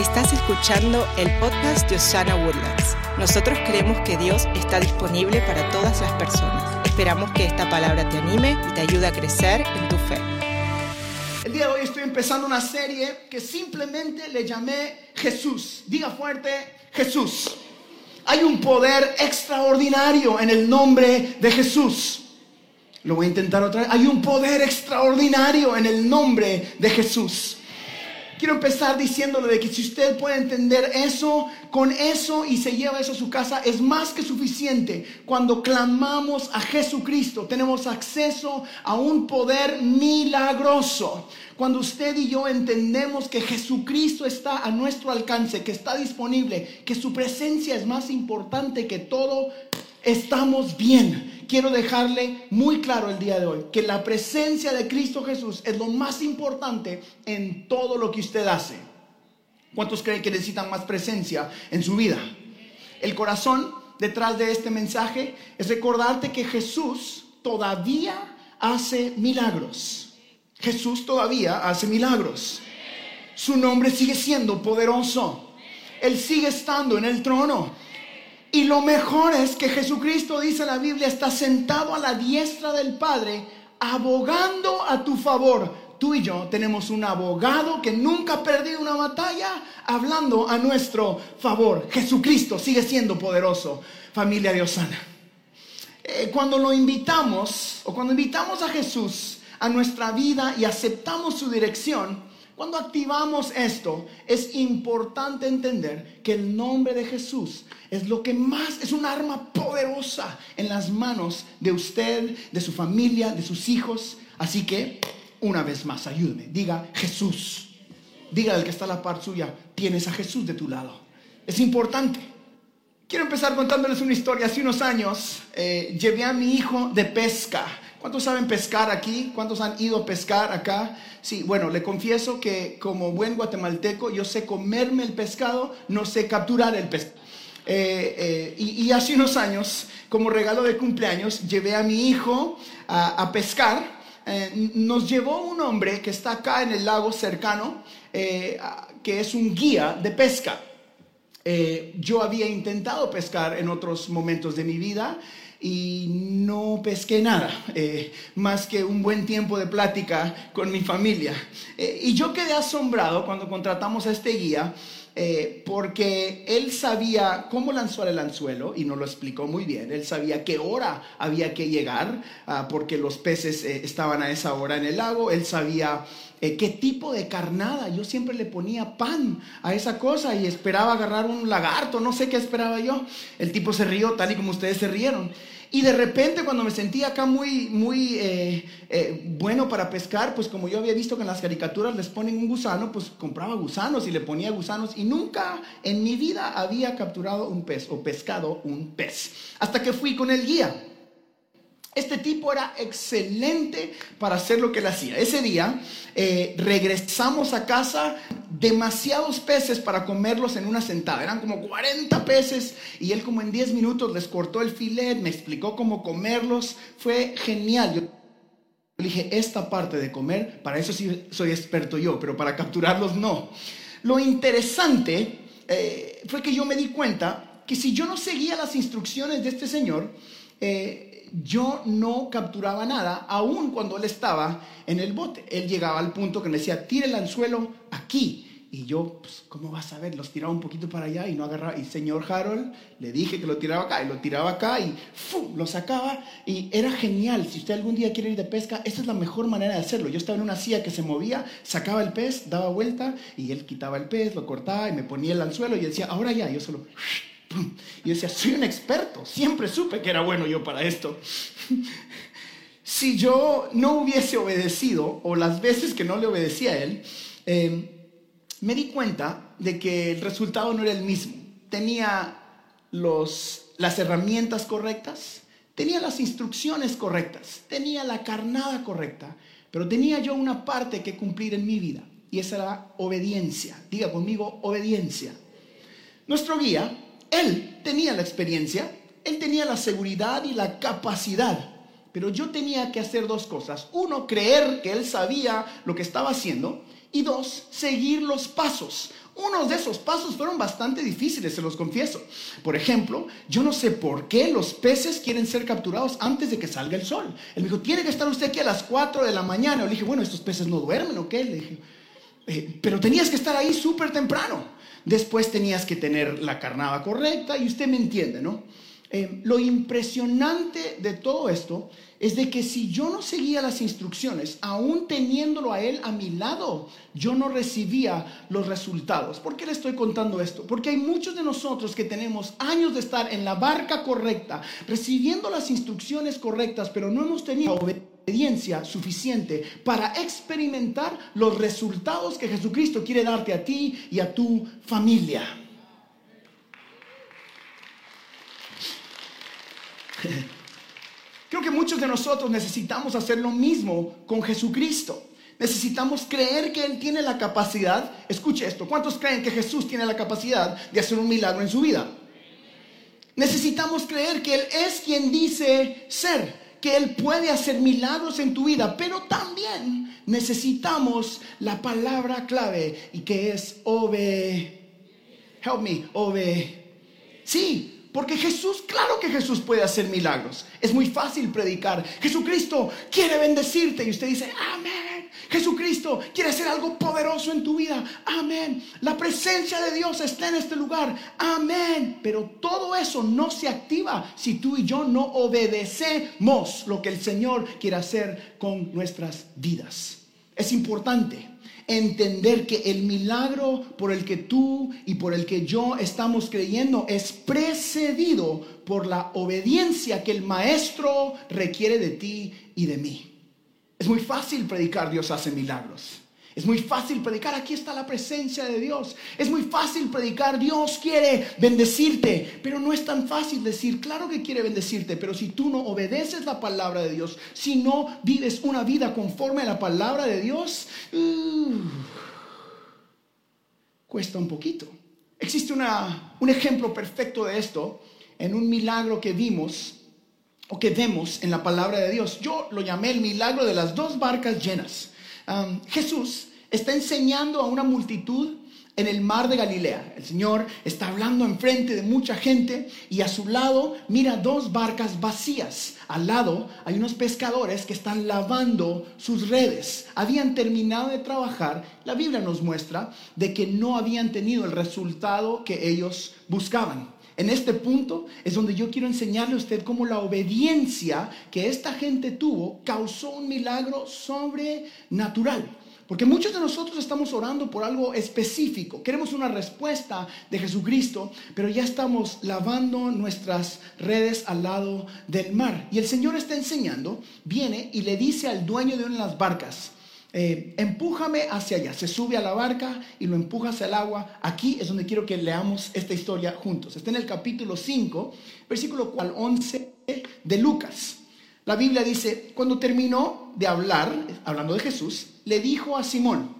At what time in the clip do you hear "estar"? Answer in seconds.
308.10-308.28, 313.36-313.56, 333.00-333.32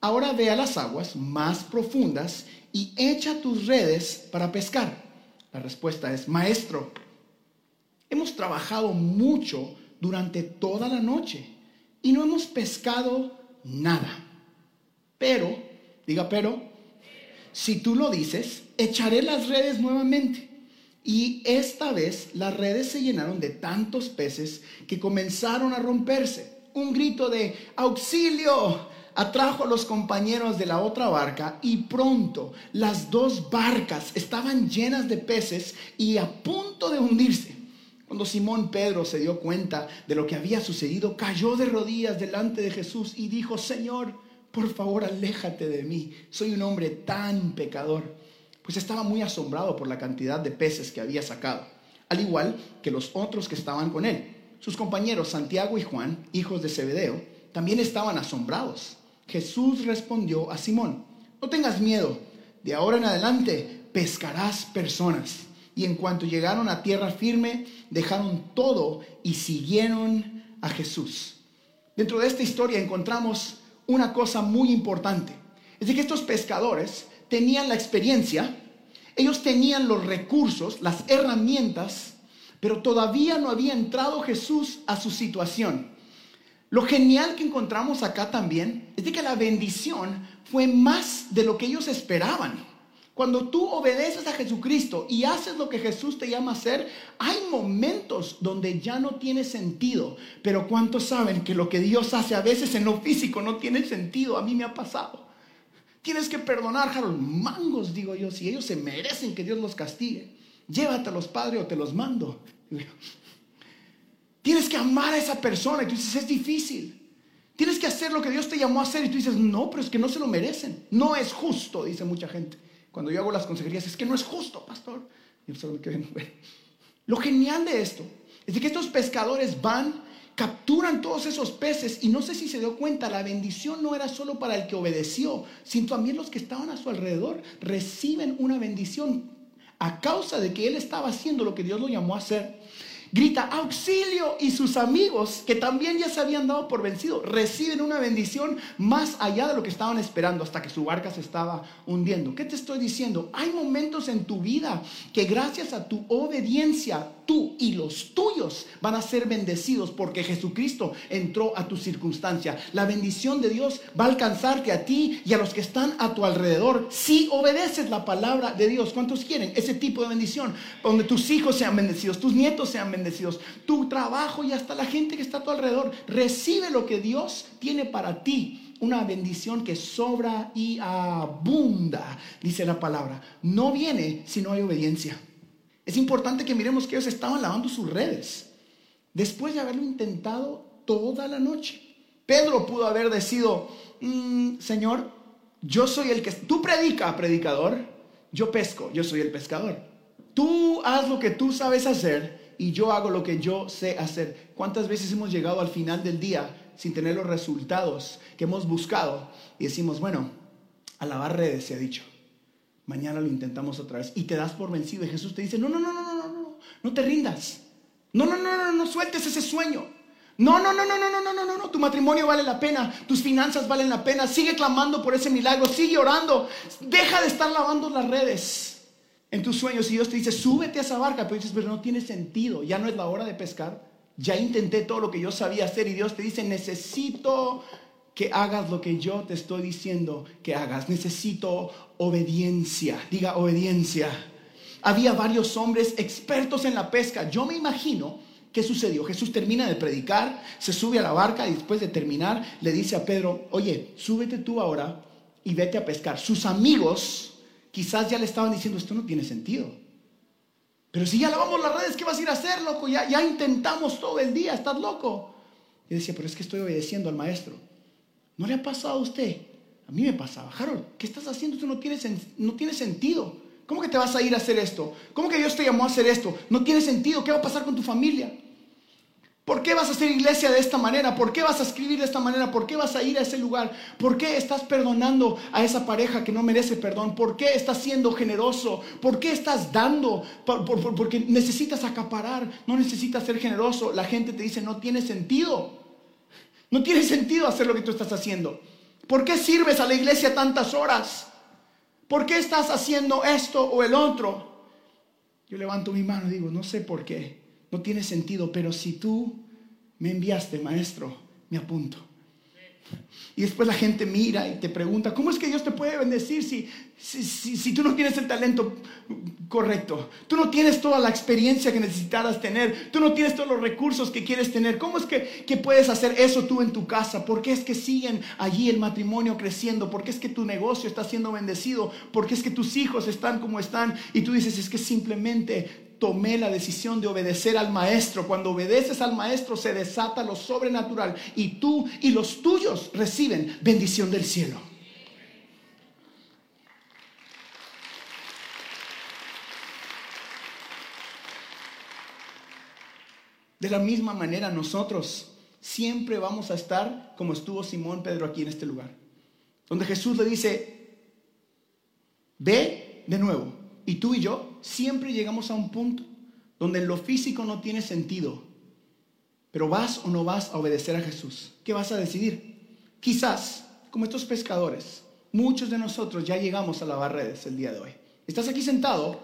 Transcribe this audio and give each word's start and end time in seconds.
ahora 0.00 0.32
ve 0.32 0.50
a 0.50 0.56
las 0.56 0.76
aguas 0.76 1.16
más 1.16 1.64
profundas 1.64 2.46
y 2.72 2.92
echa 2.96 3.40
tus 3.40 3.66
redes 3.66 4.28
para 4.30 4.50
pescar. 4.52 5.02
La 5.52 5.60
respuesta 5.60 6.12
es, 6.12 6.28
maestro, 6.28 6.92
hemos 8.10 8.34
trabajado 8.34 8.92
mucho 8.92 9.76
durante 10.00 10.42
toda 10.42 10.88
la 10.88 11.00
noche 11.00 11.53
y 12.04 12.12
no 12.12 12.22
hemos 12.22 12.44
pescado 12.44 13.32
nada. 13.64 14.22
Pero, 15.16 15.58
diga 16.06 16.28
pero, 16.28 16.62
si 17.50 17.76
tú 17.76 17.96
lo 17.96 18.10
dices, 18.10 18.62
echaré 18.76 19.22
las 19.22 19.48
redes 19.48 19.80
nuevamente. 19.80 20.50
Y 21.02 21.42
esta 21.46 21.92
vez 21.92 22.28
las 22.34 22.54
redes 22.56 22.88
se 22.88 23.00
llenaron 23.00 23.40
de 23.40 23.48
tantos 23.48 24.10
peces 24.10 24.60
que 24.86 25.00
comenzaron 25.00 25.72
a 25.72 25.78
romperse. 25.78 26.52
Un 26.74 26.92
grito 26.92 27.30
de 27.30 27.56
auxilio 27.74 28.86
atrajo 29.14 29.64
a 29.64 29.66
los 29.66 29.86
compañeros 29.86 30.58
de 30.58 30.66
la 30.66 30.80
otra 30.82 31.08
barca 31.08 31.58
y 31.62 31.84
pronto 31.84 32.52
las 32.74 33.10
dos 33.10 33.48
barcas 33.48 34.12
estaban 34.14 34.68
llenas 34.68 35.08
de 35.08 35.16
peces 35.16 35.74
y 35.96 36.18
a 36.18 36.42
punto 36.42 36.90
de 36.90 36.98
hundirse. 36.98 37.53
Cuando 38.06 38.24
Simón 38.24 38.70
Pedro 38.70 39.04
se 39.04 39.18
dio 39.18 39.40
cuenta 39.40 39.88
de 40.06 40.14
lo 40.14 40.26
que 40.26 40.36
había 40.36 40.60
sucedido, 40.60 41.16
cayó 41.16 41.56
de 41.56 41.66
rodillas 41.66 42.20
delante 42.20 42.60
de 42.62 42.70
Jesús 42.70 43.14
y 43.16 43.28
dijo, 43.28 43.58
Señor, 43.58 44.14
por 44.52 44.72
favor, 44.74 45.04
aléjate 45.04 45.68
de 45.68 45.82
mí. 45.82 46.14
Soy 46.30 46.52
un 46.52 46.62
hombre 46.62 46.90
tan 46.90 47.52
pecador 47.52 48.24
pues 48.64 48.78
estaba 48.78 49.02
muy 49.02 49.20
asombrado 49.20 49.76
por 49.76 49.86
la 49.86 49.98
cantidad 49.98 50.40
de 50.40 50.50
peces 50.50 50.90
que 50.90 51.02
había 51.02 51.22
sacado, 51.22 51.66
al 52.08 52.20
igual 52.20 52.56
que 52.82 52.90
los 52.90 53.10
otros 53.12 53.46
que 53.46 53.54
estaban 53.54 53.90
con 53.90 54.06
él. 54.06 54.34
Sus 54.58 54.76
compañeros 54.76 55.28
Santiago 55.28 55.76
y 55.76 55.82
Juan, 55.82 56.26
hijos 56.32 56.62
de 56.62 56.70
Zebedeo, 56.70 57.22
también 57.52 57.78
estaban 57.78 58.16
asombrados. 58.16 58.96
Jesús 59.28 59.84
respondió 59.84 60.50
a 60.50 60.56
Simón, 60.56 61.04
no 61.42 61.50
tengas 61.50 61.80
miedo, 61.80 62.18
de 62.62 62.74
ahora 62.74 62.96
en 62.96 63.04
adelante 63.04 63.82
pescarás 63.92 64.64
personas. 64.64 65.40
Y 65.74 65.84
en 65.84 65.96
cuanto 65.96 66.26
llegaron 66.26 66.68
a 66.68 66.82
tierra 66.82 67.10
firme, 67.10 67.66
dejaron 67.90 68.54
todo 68.54 69.00
y 69.22 69.34
siguieron 69.34 70.44
a 70.60 70.68
Jesús. 70.68 71.36
Dentro 71.96 72.18
de 72.18 72.26
esta 72.26 72.42
historia 72.42 72.78
encontramos 72.78 73.58
una 73.86 74.12
cosa 74.12 74.42
muy 74.42 74.70
importante. 74.70 75.32
Es 75.80 75.88
de 75.88 75.94
que 75.94 76.00
estos 76.00 76.22
pescadores 76.22 77.06
tenían 77.28 77.68
la 77.68 77.74
experiencia, 77.74 78.56
ellos 79.16 79.42
tenían 79.42 79.88
los 79.88 80.04
recursos, 80.04 80.80
las 80.80 81.04
herramientas, 81.08 82.14
pero 82.60 82.82
todavía 82.82 83.38
no 83.38 83.50
había 83.50 83.72
entrado 83.72 84.22
Jesús 84.22 84.80
a 84.86 84.98
su 84.98 85.10
situación. 85.10 85.92
Lo 86.70 86.82
genial 86.82 87.36
que 87.36 87.44
encontramos 87.44 88.02
acá 88.02 88.30
también 88.30 88.92
es 88.96 89.04
de 89.04 89.12
que 89.12 89.22
la 89.22 89.36
bendición 89.36 90.26
fue 90.50 90.66
más 90.66 91.26
de 91.30 91.44
lo 91.44 91.56
que 91.56 91.66
ellos 91.66 91.86
esperaban. 91.86 92.73
Cuando 93.14 93.48
tú 93.48 93.64
obedeces 93.68 94.26
a 94.26 94.32
Jesucristo 94.32 95.06
y 95.08 95.22
haces 95.22 95.56
lo 95.56 95.68
que 95.68 95.78
Jesús 95.78 96.18
te 96.18 96.28
llama 96.28 96.50
a 96.50 96.54
hacer, 96.54 96.90
hay 97.18 97.38
momentos 97.48 98.38
donde 98.40 98.80
ya 98.80 98.98
no 98.98 99.14
tiene 99.16 99.44
sentido. 99.44 100.16
Pero 100.42 100.66
¿cuántos 100.66 101.04
saben 101.04 101.44
que 101.44 101.54
lo 101.54 101.68
que 101.68 101.78
Dios 101.78 102.12
hace 102.12 102.34
a 102.34 102.40
veces 102.40 102.74
en 102.74 102.84
lo 102.84 103.00
físico 103.00 103.40
no 103.40 103.56
tiene 103.56 103.84
sentido? 103.84 104.36
A 104.36 104.42
mí 104.42 104.56
me 104.56 104.64
ha 104.64 104.74
pasado. 104.74 105.24
Tienes 106.02 106.28
que 106.28 106.40
perdonar, 106.40 106.88
Harold. 106.88 107.20
Mangos, 107.20 107.94
digo 107.94 108.16
yo, 108.16 108.32
si 108.32 108.48
ellos 108.48 108.64
se 108.64 108.74
merecen 108.74 109.34
que 109.34 109.44
Dios 109.44 109.58
los 109.58 109.76
castigue. 109.76 110.34
Llévatelos, 110.66 111.28
Padre, 111.28 111.60
o 111.60 111.66
te 111.66 111.76
los 111.76 111.94
mando. 111.94 112.40
Tienes 114.42 114.68
que 114.68 114.76
amar 114.76 115.14
a 115.14 115.18
esa 115.18 115.40
persona 115.40 115.84
y 115.84 115.86
tú 115.86 115.92
dices, 115.92 116.16
es 116.16 116.26
difícil. 116.26 117.00
Tienes 117.54 117.78
que 117.78 117.86
hacer 117.86 118.12
lo 118.12 118.20
que 118.20 118.30
Dios 118.30 118.48
te 118.48 118.58
llamó 118.58 118.80
a 118.80 118.82
hacer 118.82 119.04
y 119.04 119.08
tú 119.08 119.14
dices, 119.14 119.36
no, 119.36 119.70
pero 119.70 119.84
es 119.84 119.88
que 119.88 120.00
no 120.00 120.08
se 120.08 120.18
lo 120.18 120.26
merecen. 120.26 120.84
No 120.90 121.14
es 121.14 121.32
justo, 121.32 121.84
dice 121.84 122.04
mucha 122.04 122.26
gente. 122.26 122.63
Cuando 122.94 123.10
yo 123.10 123.18
hago 123.18 123.32
las 123.32 123.44
consejerías, 123.44 123.88
es 123.88 123.96
que 123.96 124.06
no 124.06 124.14
es 124.14 124.22
justo, 124.22 124.64
pastor. 124.64 125.02
Y 125.48 125.52
bueno. 125.52 126.06
Lo 127.06 127.16
genial 127.16 127.64
de 127.64 127.82
esto 127.82 128.04
es 128.46 128.54
de 128.54 128.60
que 128.60 128.68
estos 128.68 128.86
pescadores 128.86 129.60
van, 129.60 130.04
capturan 130.36 131.02
todos 131.02 131.26
esos 131.26 131.50
peces 131.50 132.04
y 132.04 132.08
no 132.08 132.22
sé 132.22 132.36
si 132.36 132.48
se 132.48 132.60
dio 132.60 132.76
cuenta, 132.76 133.10
la 133.10 133.24
bendición 133.24 133.82
no 133.82 133.96
era 133.96 134.08
solo 134.08 134.38
para 134.38 134.54
el 134.54 134.68
que 134.68 134.76
obedeció, 134.76 135.44
sino 135.64 135.88
también 135.88 136.16
los 136.16 136.30
que 136.30 136.38
estaban 136.38 136.70
a 136.70 136.76
su 136.76 136.88
alrededor 136.88 137.42
reciben 137.60 138.36
una 138.38 138.58
bendición 138.58 139.28
a 139.80 140.00
causa 140.00 140.38
de 140.38 140.54
que 140.54 140.68
él 140.68 140.76
estaba 140.76 141.08
haciendo 141.08 141.42
lo 141.42 141.56
que 141.56 141.64
Dios 141.64 141.80
lo 141.80 141.88
llamó 141.88 142.14
a 142.14 142.18
hacer 142.18 142.60
grita 143.14 143.42
auxilio 143.42 144.36
y 144.40 144.50
sus 144.50 144.76
amigos 144.76 145.44
que 145.46 145.54
también 145.54 145.98
ya 145.98 146.08
se 146.08 146.18
habían 146.18 146.48
dado 146.48 146.66
por 146.66 146.82
vencido 146.82 147.22
reciben 147.22 147.80
una 147.80 148.00
bendición 148.00 148.56
más 148.76 149.16
allá 149.20 149.46
de 149.46 149.54
lo 149.54 149.62
que 149.62 149.68
estaban 149.68 149.98
esperando 149.98 150.42
hasta 150.42 150.60
que 150.60 150.68
su 150.68 150.84
barca 150.84 151.12
se 151.12 151.20
estaba 151.20 151.62
hundiendo. 151.86 152.34
¿Qué 152.34 152.44
te 152.44 152.56
estoy 152.56 152.80
diciendo? 152.80 153.30
Hay 153.32 153.50
momentos 153.50 154.08
en 154.08 154.24
tu 154.24 154.40
vida 154.40 154.82
que 155.12 155.26
gracias 155.26 155.72
a 155.72 155.86
tu 155.86 156.04
obediencia 156.08 157.08
tú 157.26 157.54
y 157.58 157.72
los 157.72 158.14
tuyos 158.14 158.66
van 158.80 158.94
a 158.94 159.02
ser 159.02 159.26
bendecidos 159.26 159.90
porque 159.90 160.24
Jesucristo 160.24 160.92
entró 161.08 161.56
a 161.56 161.68
tu 161.68 161.76
circunstancia. 161.76 162.58
La 162.72 162.84
bendición 162.84 163.40
de 163.40 163.48
Dios 163.48 163.80
va 163.98 164.04
a 164.06 164.08
alcanzarte 164.08 164.72
a 164.72 164.84
ti 164.84 165.22
y 165.24 165.32
a 165.32 165.38
los 165.38 165.54
que 165.54 165.60
están 165.60 165.94
a 165.98 166.14
tu 166.14 166.24
alrededor 166.24 166.88
si 166.90 167.28
obedeces 167.30 167.90
la 167.90 168.04
palabra 168.04 168.52
de 168.52 168.68
Dios. 168.68 168.92
¿Cuántos 168.92 169.24
quieren 169.24 169.52
ese 169.54 169.74
tipo 169.74 170.02
de 170.02 170.08
bendición? 170.08 170.54
Donde 170.82 171.04
tus 171.04 171.30
hijos 171.30 171.56
sean 171.56 171.76
bendecidos, 171.76 172.18
tus 172.18 172.34
nietos 172.34 172.70
sean 172.70 172.90
bendecidos, 172.90 173.03
tu 173.66 173.88
trabajo 173.88 174.44
y 174.44 174.52
hasta 174.52 174.74
la 174.74 174.84
gente 174.84 175.16
que 175.16 175.22
está 175.22 175.38
a 175.38 175.44
tu 175.44 175.50
alrededor. 175.50 175.92
Recibe 176.06 176.70
lo 176.70 176.86
que 176.86 177.00
Dios 177.00 177.46
tiene 177.58 177.84
para 177.84 178.22
ti 178.22 178.74
una 178.80 179.04
bendición 179.04 179.64
que 179.64 179.76
sobra 179.76 180.50
y 180.54 180.78
abunda, 180.80 182.18
dice 182.42 182.64
la 182.64 182.78
palabra. 182.78 183.20
No 183.42 183.72
viene 183.72 184.22
si 184.26 184.42
no 184.42 184.52
hay 184.52 184.62
obediencia. 184.62 185.18
Es 185.86 185.96
importante 185.96 186.44
que 186.44 186.54
miremos 186.54 186.86
que 186.86 186.96
ellos 186.96 187.06
estaban 187.06 187.42
lavando 187.42 187.68
sus 187.68 187.90
redes 187.90 188.50
después 189.12 189.54
de 189.54 189.60
haberlo 189.60 189.82
intentado 189.82 190.82
toda 190.84 191.28
la 191.28 191.38
noche. 191.38 191.80
Pedro 192.26 192.66
pudo 192.66 192.86
haber 192.86 193.10
decidido, 193.10 193.68
mm, 194.00 194.58
Señor, 194.58 195.10
yo 195.62 195.86
soy 195.86 196.10
el 196.10 196.22
que... 196.22 196.32
Tú 196.32 196.62
predica, 196.62 197.14
predicador, 197.16 197.78
yo 198.32 198.50
pesco, 198.50 198.90
yo 198.92 199.04
soy 199.04 199.20
el 199.20 199.30
pescador. 199.30 199.78
Tú 200.34 200.82
haz 200.84 201.08
lo 201.08 201.18
que 201.18 201.30
tú 201.30 201.52
sabes 201.52 201.86
hacer 201.86 202.43
y 202.58 202.72
yo 202.72 202.92
hago 202.92 203.10
lo 203.10 203.22
que 203.22 203.38
yo 203.38 203.68
sé 203.68 203.98
hacer. 203.98 204.52
¿Cuántas 204.54 204.88
veces 204.88 205.12
hemos 205.12 205.30
llegado 205.30 205.60
al 205.60 205.68
final 205.68 206.02
del 206.02 206.20
día 206.20 206.72
sin 206.76 206.92
tener 206.94 207.14
los 207.14 207.26
resultados 207.26 208.18
que 208.36 208.44
hemos 208.44 208.66
buscado 208.66 209.30
y 209.58 209.64
decimos, 209.64 210.00
bueno, 210.00 210.30
a 210.98 211.06
lavar 211.06 211.36
redes 211.36 211.66
se 211.66 211.74
ha 211.74 211.78
dicho 211.78 212.02
mañana 212.86 213.20
lo 213.20 213.26
intentamos 213.26 213.78
otra 213.80 213.98
vez 213.98 214.12
y 214.14 214.24
te 214.24 214.36
das 214.36 214.52
por 214.52 214.70
vencido 214.70 215.04
y 215.04 215.08
Jesús 215.08 215.34
te 215.34 215.42
dice, 215.42 215.58
no, 215.58 215.68
no, 215.68 215.78
no, 215.78 215.92
no, 215.92 216.02
no, 216.02 216.28
no, 216.28 216.58
no, 216.82 216.94
te 216.94 217.02
rindas. 217.02 217.60
No, 218.12 218.26
no, 218.26 218.36
no, 218.36 218.56
no, 218.56 218.72
no 218.72 218.86
sueltes 218.86 219.26
ese 219.26 219.42
sueño. 219.42 219.86
No, 220.36 220.58
no, 220.58 220.72
no, 220.72 220.84
no, 220.84 220.98
no, 220.98 221.10
no, 221.10 221.20
no, 221.22 221.32
no, 221.32 221.44
no, 221.46 221.58
no, 221.58 221.70
tu 221.70 221.78
matrimonio 221.78 222.26
vale 222.26 222.42
la 222.42 222.58
pena, 222.58 222.92
tus 223.06 223.22
finanzas 223.22 223.68
valen 223.68 223.88
la 223.88 224.02
pena, 224.02 224.26
sigue 224.26 224.56
clamando 224.56 225.02
por 225.02 225.14
ese 225.14 225.30
milagro, 225.30 225.66
sigue 225.66 225.96
orando, 225.96 226.48
deja 226.80 227.20
de 227.20 227.28
estar 227.28 227.50
lavando 227.52 227.88
las 227.88 228.08
redes 228.08 228.73
en 229.34 229.42
tus 229.42 229.58
sueños 229.58 229.90
y 229.90 229.94
Dios 229.94 230.08
te 230.08 230.16
dice, 230.16 230.30
súbete 230.30 230.78
a 230.78 230.82
esa 230.82 230.96
barca, 230.96 231.24
pero 231.24 231.34
dices, 231.34 231.50
pero 231.52 231.66
no 231.66 231.80
tiene 231.80 232.00
sentido, 232.00 232.62
ya 232.62 232.78
no 232.78 232.86
es 232.86 232.94
la 232.94 233.06
hora 233.06 233.24
de 233.24 233.34
pescar, 233.34 233.84
ya 234.16 234.36
intenté 234.36 234.82
todo 234.82 235.00
lo 235.00 235.10
que 235.10 235.18
yo 235.18 235.32
sabía 235.32 235.64
hacer 235.64 235.88
y 235.88 235.94
Dios 235.94 236.14
te 236.14 236.22
dice, 236.22 236.44
necesito 236.44 237.64
que 238.14 238.30
hagas 238.32 238.70
lo 238.70 238.80
que 238.80 238.96
yo 238.98 239.24
te 239.26 239.34
estoy 239.34 239.62
diciendo 239.62 240.24
que 240.40 240.54
hagas. 240.54 240.88
Necesito 240.88 241.72
obediencia. 241.98 242.96
Diga 243.10 243.36
obediencia. 243.36 244.08
Había 244.82 245.14
varios 245.14 245.56
hombres 245.56 245.94
expertos 245.98 246.64
en 246.64 246.76
la 246.76 246.92
pesca. 246.92 247.28
Yo 247.28 247.44
me 247.44 247.56
imagino 247.56 248.20
qué 248.52 248.62
sucedió. 248.62 249.02
Jesús 249.02 249.32
termina 249.32 249.66
de 249.66 249.74
predicar, 249.74 250.44
se 250.60 250.72
sube 250.72 251.00
a 251.00 251.02
la 251.02 251.12
barca 251.12 251.48
y 251.48 251.54
después 251.54 251.80
de 251.80 251.88
terminar 251.88 252.58
le 252.60 252.70
dice 252.70 252.94
a 252.94 253.04
Pedro, 253.04 253.48
oye, 253.50 253.94
súbete 253.96 254.38
tú 254.38 254.60
ahora 254.60 255.04
y 255.42 255.54
vete 255.54 255.76
a 255.76 255.84
pescar. 255.84 256.20
Sus 256.20 256.46
amigos 256.46 257.33
quizás 257.74 258.08
ya 258.08 258.18
le 258.18 258.24
estaban 258.24 258.52
diciendo, 258.52 258.78
esto 258.78 258.94
no 258.94 259.04
tiene 259.04 259.24
sentido. 259.24 259.66
Pero 260.92 261.06
si 261.06 261.18
ya 261.18 261.28
lavamos 261.28 261.60
las 261.60 261.74
redes, 261.74 261.96
¿qué 261.96 262.04
vas 262.04 262.16
a 262.16 262.22
ir 262.22 262.28
a 262.28 262.34
hacer, 262.34 262.62
loco? 262.62 262.86
Ya, 262.86 263.08
ya 263.08 263.20
intentamos 263.20 263.98
todo 263.98 264.20
el 264.20 264.32
día, 264.32 264.54
estás 264.54 264.78
loco. 264.78 265.34
Y 265.90 265.96
decía, 265.96 266.14
pero 266.14 266.28
es 266.28 266.36
que 266.36 266.44
estoy 266.44 266.60
obedeciendo 266.60 267.08
al 267.08 267.16
maestro. 267.16 267.56
¿No 268.36 268.46
le 268.46 268.54
ha 268.54 268.62
pasado 268.62 269.00
a 269.00 269.02
usted? 269.02 269.38
A 269.88 269.92
mí 269.92 270.02
me 270.02 270.12
pasaba. 270.12 270.52
Harold, 270.56 270.84
¿qué 270.96 271.08
estás 271.08 271.26
haciendo? 271.26 271.56
Esto 271.56 271.66
no 271.66 271.80
tiene, 271.80 271.98
no 272.38 272.52
tiene 272.54 272.72
sentido. 272.72 273.36
¿Cómo 273.66 273.80
que 273.80 273.88
te 273.88 273.98
vas 273.98 274.14
a 274.14 274.22
ir 274.22 274.32
a 274.34 274.36
hacer 274.36 274.56
esto? 274.56 274.94
¿Cómo 275.12 275.28
que 275.28 275.38
Dios 275.38 275.56
te 275.56 275.64
llamó 275.64 275.82
a 275.82 275.88
hacer 275.88 276.06
esto? 276.06 276.38
No 276.50 276.62
tiene 276.62 276.80
sentido. 276.80 277.24
¿Qué 277.24 277.32
va 277.32 277.38
a 277.38 277.42
pasar 277.42 277.64
con 277.64 277.74
tu 277.74 277.82
familia? 277.82 278.32
¿Por 279.44 279.62
qué 279.62 279.74
vas 279.74 279.88
a 279.88 279.92
hacer 279.92 280.10
iglesia 280.10 280.50
de 280.50 280.58
esta 280.58 280.78
manera? 280.78 281.14
¿Por 281.14 281.30
qué 281.30 281.42
vas 281.42 281.60
a 281.60 281.64
escribir 281.64 281.98
de 281.98 282.06
esta 282.06 282.18
manera? 282.18 282.50
¿Por 282.50 282.66
qué 282.66 282.76
vas 282.76 282.96
a 282.96 283.02
ir 283.02 283.18
a 283.18 283.22
ese 283.22 283.36
lugar? 283.36 283.70
¿Por 283.98 284.16
qué 284.16 284.38
estás 284.38 284.62
perdonando 284.62 285.38
a 285.52 285.62
esa 285.62 285.84
pareja 285.84 286.24
que 286.24 286.32
no 286.32 286.42
merece 286.42 286.76
perdón? 286.76 287.14
¿Por 287.14 287.36
qué 287.36 287.52
estás 287.54 287.76
siendo 287.76 288.12
generoso? 288.12 288.82
¿Por 289.02 289.18
qué 289.20 289.32
estás 289.32 289.70
dando? 289.70 290.24
porque 290.96 291.20
necesitas 291.20 291.84
acaparar, 291.84 292.50
no 292.66 292.76
necesitas 292.78 293.24
ser 293.24 293.38
generoso. 293.38 293.92
La 293.92 294.04
gente 294.04 294.32
te 294.32 294.42
dice, 294.42 294.62
no 294.62 294.78
tiene 294.78 295.02
sentido. 295.02 295.78
No 296.70 296.82
tiene 296.82 297.02
sentido 297.02 297.46
hacer 297.46 297.66
lo 297.66 297.74
que 297.74 297.82
tú 297.82 297.90
estás 297.90 298.12
haciendo. 298.12 298.58
¿Por 299.06 299.26
qué 299.26 299.36
sirves 299.36 299.78
a 299.78 299.86
la 299.86 299.92
iglesia 299.92 300.34
tantas 300.34 300.72
horas? 300.72 301.26
¿Por 302.08 302.24
qué 302.24 302.38
estás 302.38 302.70
haciendo 302.70 303.24
esto 303.24 303.62
o 303.62 303.82
el 303.82 303.92
otro? 303.92 304.70
Yo 305.50 305.58
levanto 305.58 305.92
mi 305.92 306.02
mano 306.02 306.28
y 306.28 306.30
digo, 306.32 306.50
no 306.50 306.62
sé 306.62 306.80
por 306.80 307.04
qué. 307.04 307.43
No 307.74 307.80
tiene 307.80 308.04
sentido, 308.04 308.52
pero 308.52 308.72
si 308.72 308.92
tú 308.92 309.34
me 309.98 310.12
enviaste, 310.12 310.60
maestro, 310.60 311.12
me 311.50 311.58
apunto. 311.58 311.98
Y 313.34 313.42
después 313.42 313.66
la 313.66 313.74
gente 313.74 314.06
mira 314.06 314.46
y 314.46 314.60
te 314.60 314.68
pregunta, 314.68 315.12
¿cómo 315.12 315.28
es 315.28 315.40
que 315.40 315.48
Dios 315.48 315.64
te 315.64 315.72
puede 315.72 315.98
bendecir 315.98 316.44
si, 316.44 316.70
si, 316.96 317.74
tú 317.74 317.82
no 317.82 317.96
tienes 317.96 318.16
el 318.16 318.28
talento 318.28 318.76
correcto? 319.48 320.08
Tú 320.28 320.36
no 320.36 320.50
tienes 320.50 320.80
toda 320.80 321.00
la 321.00 321.08
experiencia 321.08 321.72
que 321.72 321.80
necesitaras 321.80 322.40
tener, 322.40 322.92
tú 322.92 323.00
no 323.00 323.12
tienes 323.12 323.34
todos 323.34 323.48
los 323.48 323.60
recursos 323.60 324.08
que 324.12 324.22
quieres 324.22 324.52
tener. 324.52 324.78
¿Cómo 324.78 324.98
es 324.98 325.04
que, 325.04 325.44
que 325.44 325.56
puedes 325.56 325.88
hacer 325.88 326.14
eso 326.16 326.44
tú 326.44 326.62
en 326.62 326.70
tu 326.70 326.86
casa? 326.86 327.24
¿Por 327.24 327.42
qué 327.42 327.50
es 327.50 327.64
que 327.64 327.74
siguen 327.74 328.20
allí 328.38 328.70
el 328.70 328.78
matrimonio 328.78 329.36
creciendo? 329.36 329.90
¿Por 329.90 330.04
qué 330.04 330.12
es 330.12 330.20
que 330.20 330.28
tu 330.28 330.44
negocio 330.44 330.88
está 330.88 331.02
siendo 331.02 331.32
bendecido? 331.32 331.90
¿Por 332.12 332.28
qué 332.28 332.34
es 332.34 332.42
que 332.44 332.52
tus 332.52 332.76
hijos 332.76 333.08
están 333.08 333.40
como 333.40 333.58
están? 333.58 333.96
Y 334.12 334.20
tú 334.20 334.32
dices, 334.32 334.58
es 334.58 334.70
que 334.70 334.78
simplemente 334.78 335.83
tomé 336.04 336.36
la 336.36 336.50
decisión 336.50 337.00
de 337.00 337.06
obedecer 337.06 337.56
al 337.56 337.72
maestro. 337.72 338.26
Cuando 338.26 338.50
obedeces 338.50 339.00
al 339.00 339.16
maestro 339.16 339.56
se 339.56 339.72
desata 339.72 340.22
lo 340.22 340.36
sobrenatural 340.36 341.14
y 341.34 341.58
tú 341.58 341.88
y 342.02 342.10
los 342.10 342.42
tuyos 342.42 342.90
reciben 342.92 343.58
bendición 343.62 344.10
del 344.10 344.22
cielo. 344.22 344.60
De 353.58 353.70
la 353.70 353.78
misma 353.78 354.12
manera 354.12 354.50
nosotros 354.50 355.32
siempre 355.62 356.18
vamos 356.18 356.50
a 356.50 356.54
estar 356.54 357.14
como 357.16 357.32
estuvo 357.32 357.64
Simón 357.64 358.02
Pedro 358.02 358.26
aquí 358.26 358.42
en 358.42 358.48
este 358.48 358.66
lugar. 358.66 358.90
Donde 359.70 359.86
Jesús 359.86 360.18
le 360.18 360.26
dice, 360.26 360.98
ve 362.36 363.04
de 363.06 363.18
nuevo, 363.18 363.54
y 363.86 363.94
tú 363.94 364.14
y 364.14 364.20
yo 364.20 364.53
siempre 364.64 365.12
llegamos 365.12 365.50
a 365.50 365.54
un 365.54 365.68
punto 365.68 366.02
donde 366.58 366.84
lo 366.84 366.96
físico 366.96 367.44
no 367.44 367.60
tiene 367.60 367.82
sentido. 367.82 368.42
Pero 369.50 369.68
vas 369.68 370.00
o 370.04 370.08
no 370.08 370.24
vas 370.24 370.50
a 370.50 370.58
obedecer 370.58 370.96
a 370.96 371.00
Jesús. 371.00 371.52
¿Qué 371.62 371.72
vas 371.72 371.92
a 371.92 371.96
decidir? 371.96 372.56
Quizás, 372.98 373.66
como 373.90 374.06
estos 374.06 374.24
pescadores, 374.24 375.02
muchos 375.32 375.68
de 375.68 375.78
nosotros 375.78 376.24
ya 376.24 376.38
llegamos 376.38 376.80
a 376.80 376.86
lavar 376.86 377.12
redes 377.12 377.46
el 377.46 377.56
día 377.56 377.72
de 377.72 377.80
hoy. 377.80 377.90
Estás 378.26 378.48
aquí 378.48 378.62
sentado 378.62 379.20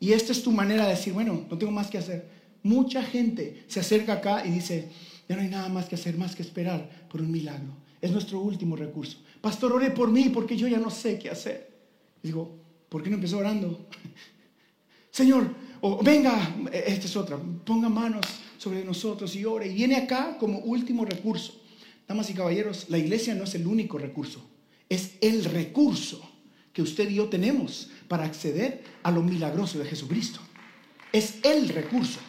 y 0.00 0.12
esta 0.12 0.32
es 0.32 0.42
tu 0.42 0.50
manera 0.50 0.84
de 0.84 0.90
decir, 0.90 1.12
bueno, 1.12 1.44
no 1.48 1.58
tengo 1.58 1.70
más 1.70 1.88
que 1.88 1.98
hacer. 1.98 2.26
Mucha 2.62 3.02
gente 3.02 3.64
se 3.68 3.80
acerca 3.80 4.14
acá 4.14 4.46
y 4.46 4.50
dice, 4.50 4.90
Ya 5.28 5.36
no 5.36 5.42
hay 5.42 5.48
nada 5.48 5.68
más 5.68 5.86
que 5.86 5.96
hacer, 5.96 6.16
más 6.16 6.34
que 6.34 6.42
esperar 6.42 7.06
por 7.10 7.20
un 7.20 7.30
milagro. 7.30 7.74
Es 8.00 8.10
nuestro 8.10 8.40
último 8.40 8.74
recurso. 8.74 9.18
Pastor, 9.42 9.72
ore 9.72 9.90
por 9.90 10.10
mí 10.10 10.30
porque 10.30 10.56
yo 10.56 10.66
ya 10.66 10.78
no 10.78 10.90
sé 10.90 11.18
qué 11.18 11.28
hacer. 11.28 11.68
digo, 12.22 12.56
¿por 12.88 13.02
qué 13.02 13.10
no 13.10 13.16
empezó 13.16 13.36
orando? 13.36 13.86
Señor, 15.18 15.52
venga, 16.04 16.54
esta 16.72 17.06
es 17.06 17.16
otra, 17.16 17.36
ponga 17.64 17.88
manos 17.88 18.24
sobre 18.56 18.84
nosotros 18.84 19.34
y 19.34 19.44
ore. 19.44 19.66
Y 19.66 19.74
viene 19.74 19.96
acá 19.96 20.36
como 20.38 20.60
último 20.60 21.04
recurso. 21.04 21.60
Damas 22.06 22.30
y 22.30 22.34
caballeros, 22.34 22.86
la 22.88 22.98
iglesia 22.98 23.34
no 23.34 23.42
es 23.42 23.52
el 23.56 23.66
único 23.66 23.98
recurso, 23.98 24.48
es 24.88 25.14
el 25.20 25.44
recurso 25.44 26.22
que 26.72 26.82
usted 26.82 27.10
y 27.10 27.16
yo 27.16 27.28
tenemos 27.28 27.90
para 28.06 28.26
acceder 28.26 28.84
a 29.02 29.10
lo 29.10 29.20
milagroso 29.24 29.80
de 29.80 29.86
Jesucristo. 29.86 30.38
Es 31.12 31.38
el 31.42 31.68
recurso. 31.68 32.20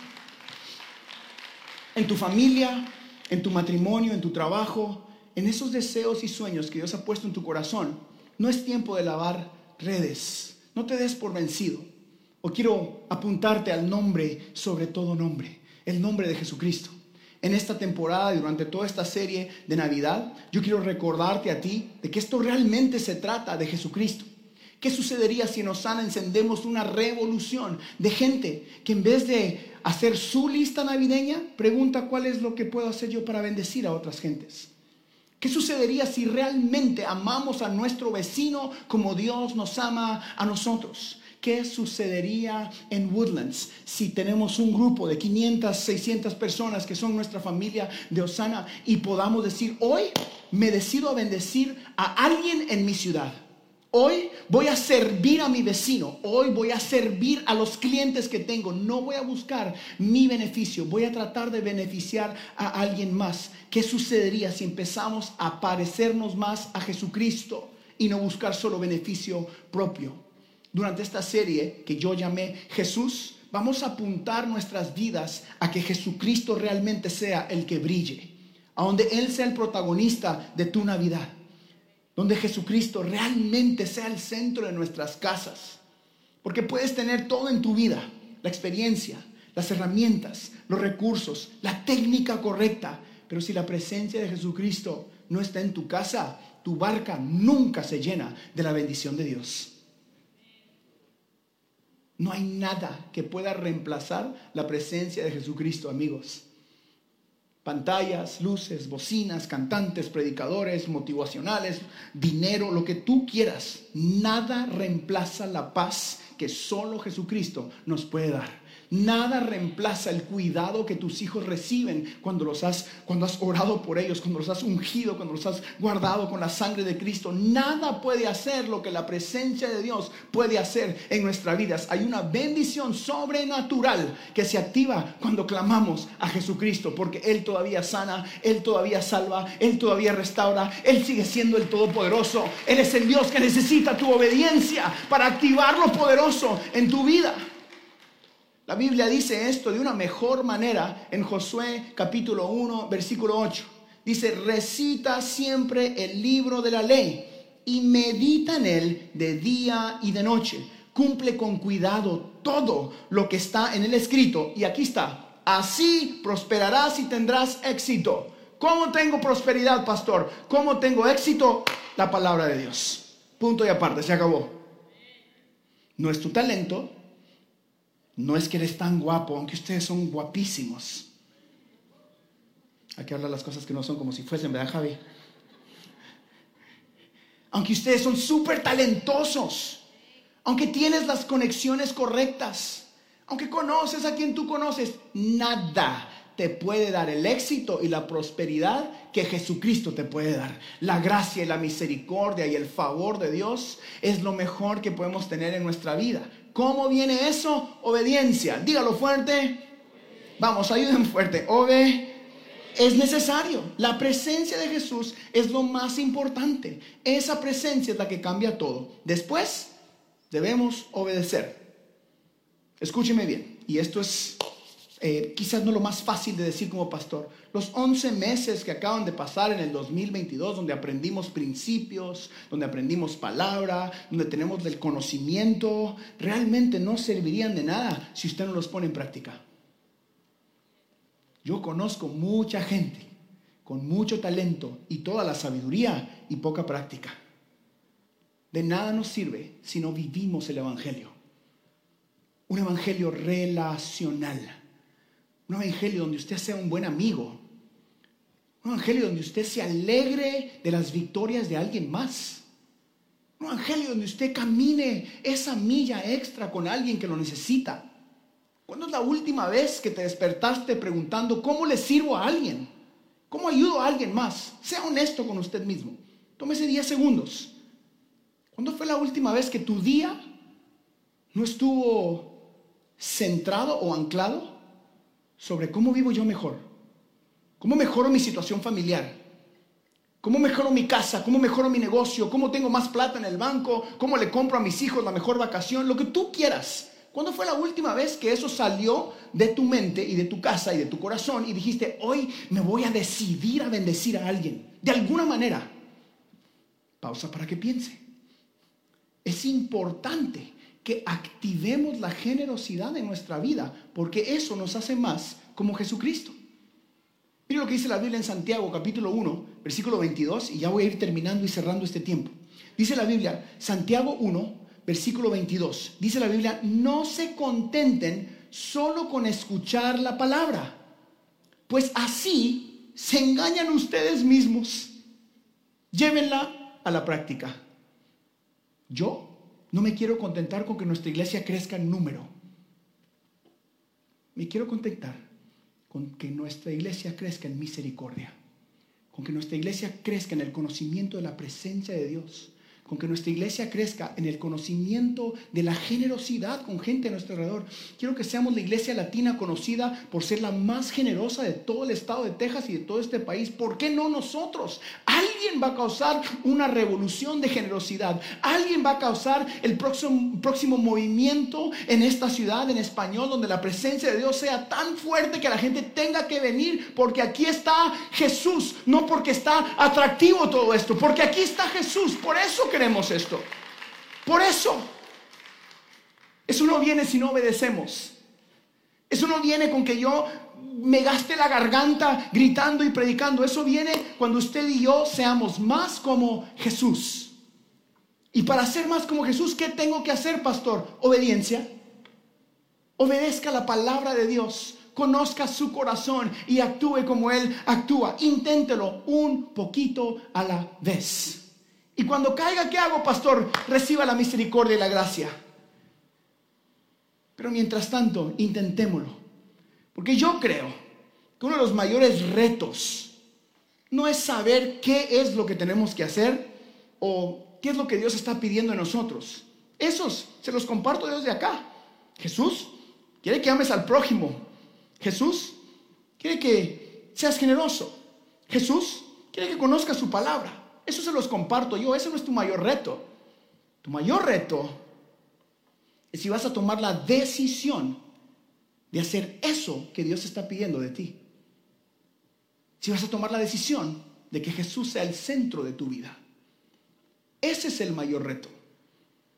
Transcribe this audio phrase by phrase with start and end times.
[1.93, 2.87] En tu familia,
[3.29, 7.27] en tu matrimonio, en tu trabajo, en esos deseos y sueños que Dios ha puesto
[7.27, 7.99] en tu corazón,
[8.39, 10.57] no es tiempo de lavar redes.
[10.73, 11.98] No te des por vencido.
[12.41, 16.89] O quiero apuntarte al nombre sobre todo nombre, el nombre de Jesucristo.
[17.41, 21.91] En esta temporada y durante toda esta serie de Navidad, yo quiero recordarte a ti
[22.01, 24.25] de que esto realmente se trata de Jesucristo.
[24.79, 30.17] ¿Qué sucedería si en Osana encendemos una revolución de gente que en vez de hacer
[30.17, 34.19] su lista navideña, pregunta cuál es lo que puedo hacer yo para bendecir a otras
[34.21, 34.69] gentes?
[35.39, 41.18] ¿Qué sucedería si realmente amamos a nuestro vecino como Dios nos ama a nosotros?
[41.41, 47.39] ¿Qué sucedería en Woodlands si tenemos un grupo de 500, 600 personas que son nuestra
[47.39, 50.03] familia de Osana y podamos decir, hoy
[50.51, 53.31] me decido a bendecir a alguien en mi ciudad?
[53.91, 58.39] Hoy voy a servir a mi vecino, hoy voy a servir a los clientes que
[58.39, 63.51] tengo, no voy a buscar mi beneficio, voy a tratar de beneficiar a alguien más.
[63.69, 70.28] ¿Qué sucedería si empezamos a parecernos más a Jesucristo y no buscar solo beneficio propio?
[70.71, 76.55] Durante esta serie que yo llamé Jesús, vamos a apuntar nuestras vidas a que Jesucristo
[76.55, 78.29] realmente sea el que brille,
[78.75, 81.29] a donde Él sea el protagonista de tu Navidad
[82.19, 85.79] donde Jesucristo realmente sea el centro de nuestras casas.
[86.43, 88.03] Porque puedes tener todo en tu vida,
[88.43, 89.23] la experiencia,
[89.55, 92.99] las herramientas, los recursos, la técnica correcta,
[93.29, 98.01] pero si la presencia de Jesucristo no está en tu casa, tu barca nunca se
[98.01, 99.78] llena de la bendición de Dios.
[102.19, 106.43] No hay nada que pueda reemplazar la presencia de Jesucristo, amigos
[107.69, 111.81] pantallas, luces, bocinas, cantantes, predicadores, motivacionales,
[112.15, 113.81] dinero, lo que tú quieras.
[113.93, 118.49] Nada reemplaza la paz que solo Jesucristo nos puede dar.
[118.91, 123.99] Nada reemplaza el cuidado que tus hijos reciben cuando los has cuando has orado por
[123.99, 127.31] ellos, cuando los has ungido, cuando los has guardado con la sangre de Cristo.
[127.31, 131.87] Nada puede hacer lo que la presencia de Dios puede hacer en nuestras vidas.
[131.91, 138.25] Hay una bendición sobrenatural que se activa cuando clamamos a Jesucristo, porque él todavía sana,
[138.41, 142.45] él todavía salva, él todavía restaura, él sigue siendo el todopoderoso.
[142.65, 147.35] Él es el Dios que necesita tu obediencia para activar lo poderoso en tu vida.
[148.69, 153.63] La Biblia dice esto de una mejor manera en Josué capítulo 1, versículo 8.
[154.05, 157.25] Dice, recita siempre el libro de la ley
[157.65, 160.63] y medita en él de día y de noche.
[160.93, 164.53] Cumple con cuidado todo lo que está en el escrito.
[164.55, 168.27] Y aquí está, así prosperarás y tendrás éxito.
[168.59, 170.31] ¿Cómo tengo prosperidad, pastor?
[170.47, 171.65] ¿Cómo tengo éxito?
[171.97, 173.15] La palabra de Dios.
[173.39, 174.47] Punto y aparte, se acabó.
[175.97, 176.98] No es tu talento,
[178.19, 181.05] no es que eres tan guapo, aunque ustedes son guapísimos.
[182.97, 184.97] Hay que hablar las cosas que no son como si fuesen, ¿verdad, Javi?
[187.51, 189.85] Aunque ustedes son súper talentosos,
[190.43, 192.87] aunque tienes las conexiones correctas,
[193.25, 199.11] aunque conoces a quien tú conoces, nada te puede dar el éxito y la prosperidad
[199.13, 200.59] que Jesucristo te puede dar.
[200.81, 205.29] La gracia y la misericordia y el favor de Dios es lo mejor que podemos
[205.29, 206.29] tener en nuestra vida.
[206.53, 207.79] ¿Cómo viene eso?
[207.83, 208.59] Obediencia.
[208.59, 209.67] Dígalo fuerte.
[210.39, 211.45] Vamos, ayuden fuerte.
[211.47, 212.09] Obediencia
[212.79, 213.61] es necesario.
[213.77, 216.79] La presencia de Jesús es lo más importante.
[217.03, 218.89] Esa presencia es la que cambia todo.
[219.03, 219.71] Después
[220.31, 221.57] debemos obedecer.
[222.79, 223.59] Escúcheme bien.
[223.67, 224.37] Y esto es
[225.01, 229.05] eh, quizás no lo más fácil de decir como pastor, los 11 meses que acaban
[229.05, 235.95] de pasar en el 2022, donde aprendimos principios, donde aprendimos palabra, donde tenemos el conocimiento,
[236.19, 239.41] realmente no servirían de nada si usted no los pone en práctica.
[241.45, 243.07] Yo conozco mucha gente
[243.63, 247.13] con mucho talento y toda la sabiduría y poca práctica.
[248.51, 251.09] De nada nos sirve si no vivimos el Evangelio.
[252.49, 254.58] Un Evangelio relacional
[255.49, 257.39] un evangelio donde usted sea un buen amigo.
[258.63, 262.43] Un evangelio donde usted se alegre de las victorias de alguien más.
[263.39, 267.83] Un evangelio donde usted camine esa milla extra con alguien que lo necesita.
[268.65, 272.69] ¿Cuándo es la última vez que te despertaste preguntando cómo le sirvo a alguien?
[273.27, 274.53] ¿Cómo ayudo a alguien más?
[274.61, 275.97] Sea honesto con usted mismo.
[276.37, 277.55] Tómese 10 segundos.
[278.53, 280.21] ¿Cuándo fue la última vez que tu día
[281.33, 282.53] no estuvo
[282.99, 284.58] centrado o anclado
[285.39, 286.57] sobre cómo vivo yo mejor?
[287.57, 289.15] ¿Cómo mejoro mi situación familiar?
[290.19, 291.23] ¿Cómo mejoro mi casa?
[291.23, 292.29] ¿Cómo mejoro mi negocio?
[292.29, 293.87] ¿Cómo tengo más plata en el banco?
[293.97, 295.87] ¿Cómo le compro a mis hijos la mejor vacación?
[295.87, 296.91] Lo que tú quieras.
[297.13, 300.73] ¿Cuándo fue la última vez que eso salió de tu mente y de tu casa
[300.73, 304.77] y de tu corazón y dijiste, hoy me voy a decidir a bendecir a alguien?
[304.81, 305.71] De alguna manera.
[306.99, 307.97] Pausa para que piense.
[309.23, 315.73] Es importante que activemos la generosidad en nuestra vida porque eso nos hace más como
[315.73, 316.31] Jesucristo.
[317.47, 320.83] Mire lo que dice la Biblia en Santiago capítulo 1, versículo 22, y ya voy
[320.83, 322.31] a ir terminando y cerrando este tiempo.
[322.77, 324.53] Dice la Biblia, Santiago 1,
[324.85, 325.97] versículo 22.
[325.99, 330.75] Dice la Biblia, no se contenten solo con escuchar la palabra,
[331.67, 334.91] pues así se engañan ustedes mismos.
[335.91, 337.55] Llévenla a la práctica.
[338.89, 339.28] Yo
[339.71, 342.27] no me quiero contentar con que nuestra iglesia crezca en número.
[344.35, 345.15] Me quiero contentar
[345.87, 348.33] con que nuestra iglesia crezca en misericordia,
[349.11, 352.51] con que nuestra iglesia crezca en el conocimiento de la presencia de Dios,
[352.89, 357.35] con que nuestra iglesia crezca en el conocimiento de la generosidad con gente a nuestro
[357.35, 357.65] alrededor.
[357.99, 361.91] Quiero que seamos la iglesia latina conocida por ser la más generosa de todo el
[361.91, 363.51] estado de Texas y de todo este país.
[363.51, 364.81] ¿Por qué no nosotros?
[365.05, 368.19] Alguien va a causar una revolución de generosidad.
[368.41, 373.61] Alguien va a causar el próximo, próximo movimiento en esta ciudad en español donde la
[373.61, 377.93] presencia de Dios sea tan fuerte que la gente tenga que venir porque aquí está
[378.13, 382.13] Jesús, no porque está atractivo todo esto, porque aquí está Jesús.
[382.13, 382.78] Por eso que
[383.11, 383.41] esto.
[384.25, 384.75] Por eso.
[386.47, 388.13] Eso no viene si no obedecemos.
[389.09, 390.25] Eso no viene con que yo
[390.81, 393.43] me gaste la garganta gritando y predicando.
[393.43, 397.31] Eso viene cuando usted y yo seamos más como Jesús.
[398.31, 400.97] Y para ser más como Jesús, ¿qué tengo que hacer, pastor?
[401.01, 401.67] Obediencia.
[402.97, 404.75] Obedezca la palabra de Dios.
[404.93, 408.15] Conozca su corazón y actúe como Él actúa.
[408.19, 411.38] Inténtelo un poquito a la vez.
[411.99, 413.51] Y cuando caiga, ¿qué hago, pastor?
[413.67, 415.27] Reciba la misericordia y la gracia.
[417.35, 419.09] Pero mientras tanto, intentémoslo.
[419.91, 420.73] Porque yo creo
[421.37, 423.15] que uno de los mayores retos
[423.91, 426.47] no es saber qué es lo que tenemos que hacer
[426.99, 429.43] o qué es lo que Dios está pidiendo de nosotros.
[429.77, 431.65] Esos se los comparto desde acá.
[432.17, 432.69] Jesús
[433.21, 434.33] quiere que ames al prójimo.
[435.01, 435.55] Jesús
[436.17, 437.93] quiere que seas generoso.
[438.47, 440.68] Jesús quiere que conozcas su palabra.
[440.85, 443.05] Eso se los comparto yo, ese no es tu mayor reto.
[443.81, 444.69] Tu mayor reto
[446.11, 447.97] es si vas a tomar la decisión
[448.91, 451.15] de hacer eso que Dios está pidiendo de ti.
[452.79, 456.17] Si vas a tomar la decisión de que Jesús sea el centro de tu vida.
[457.41, 458.49] Ese es el mayor reto.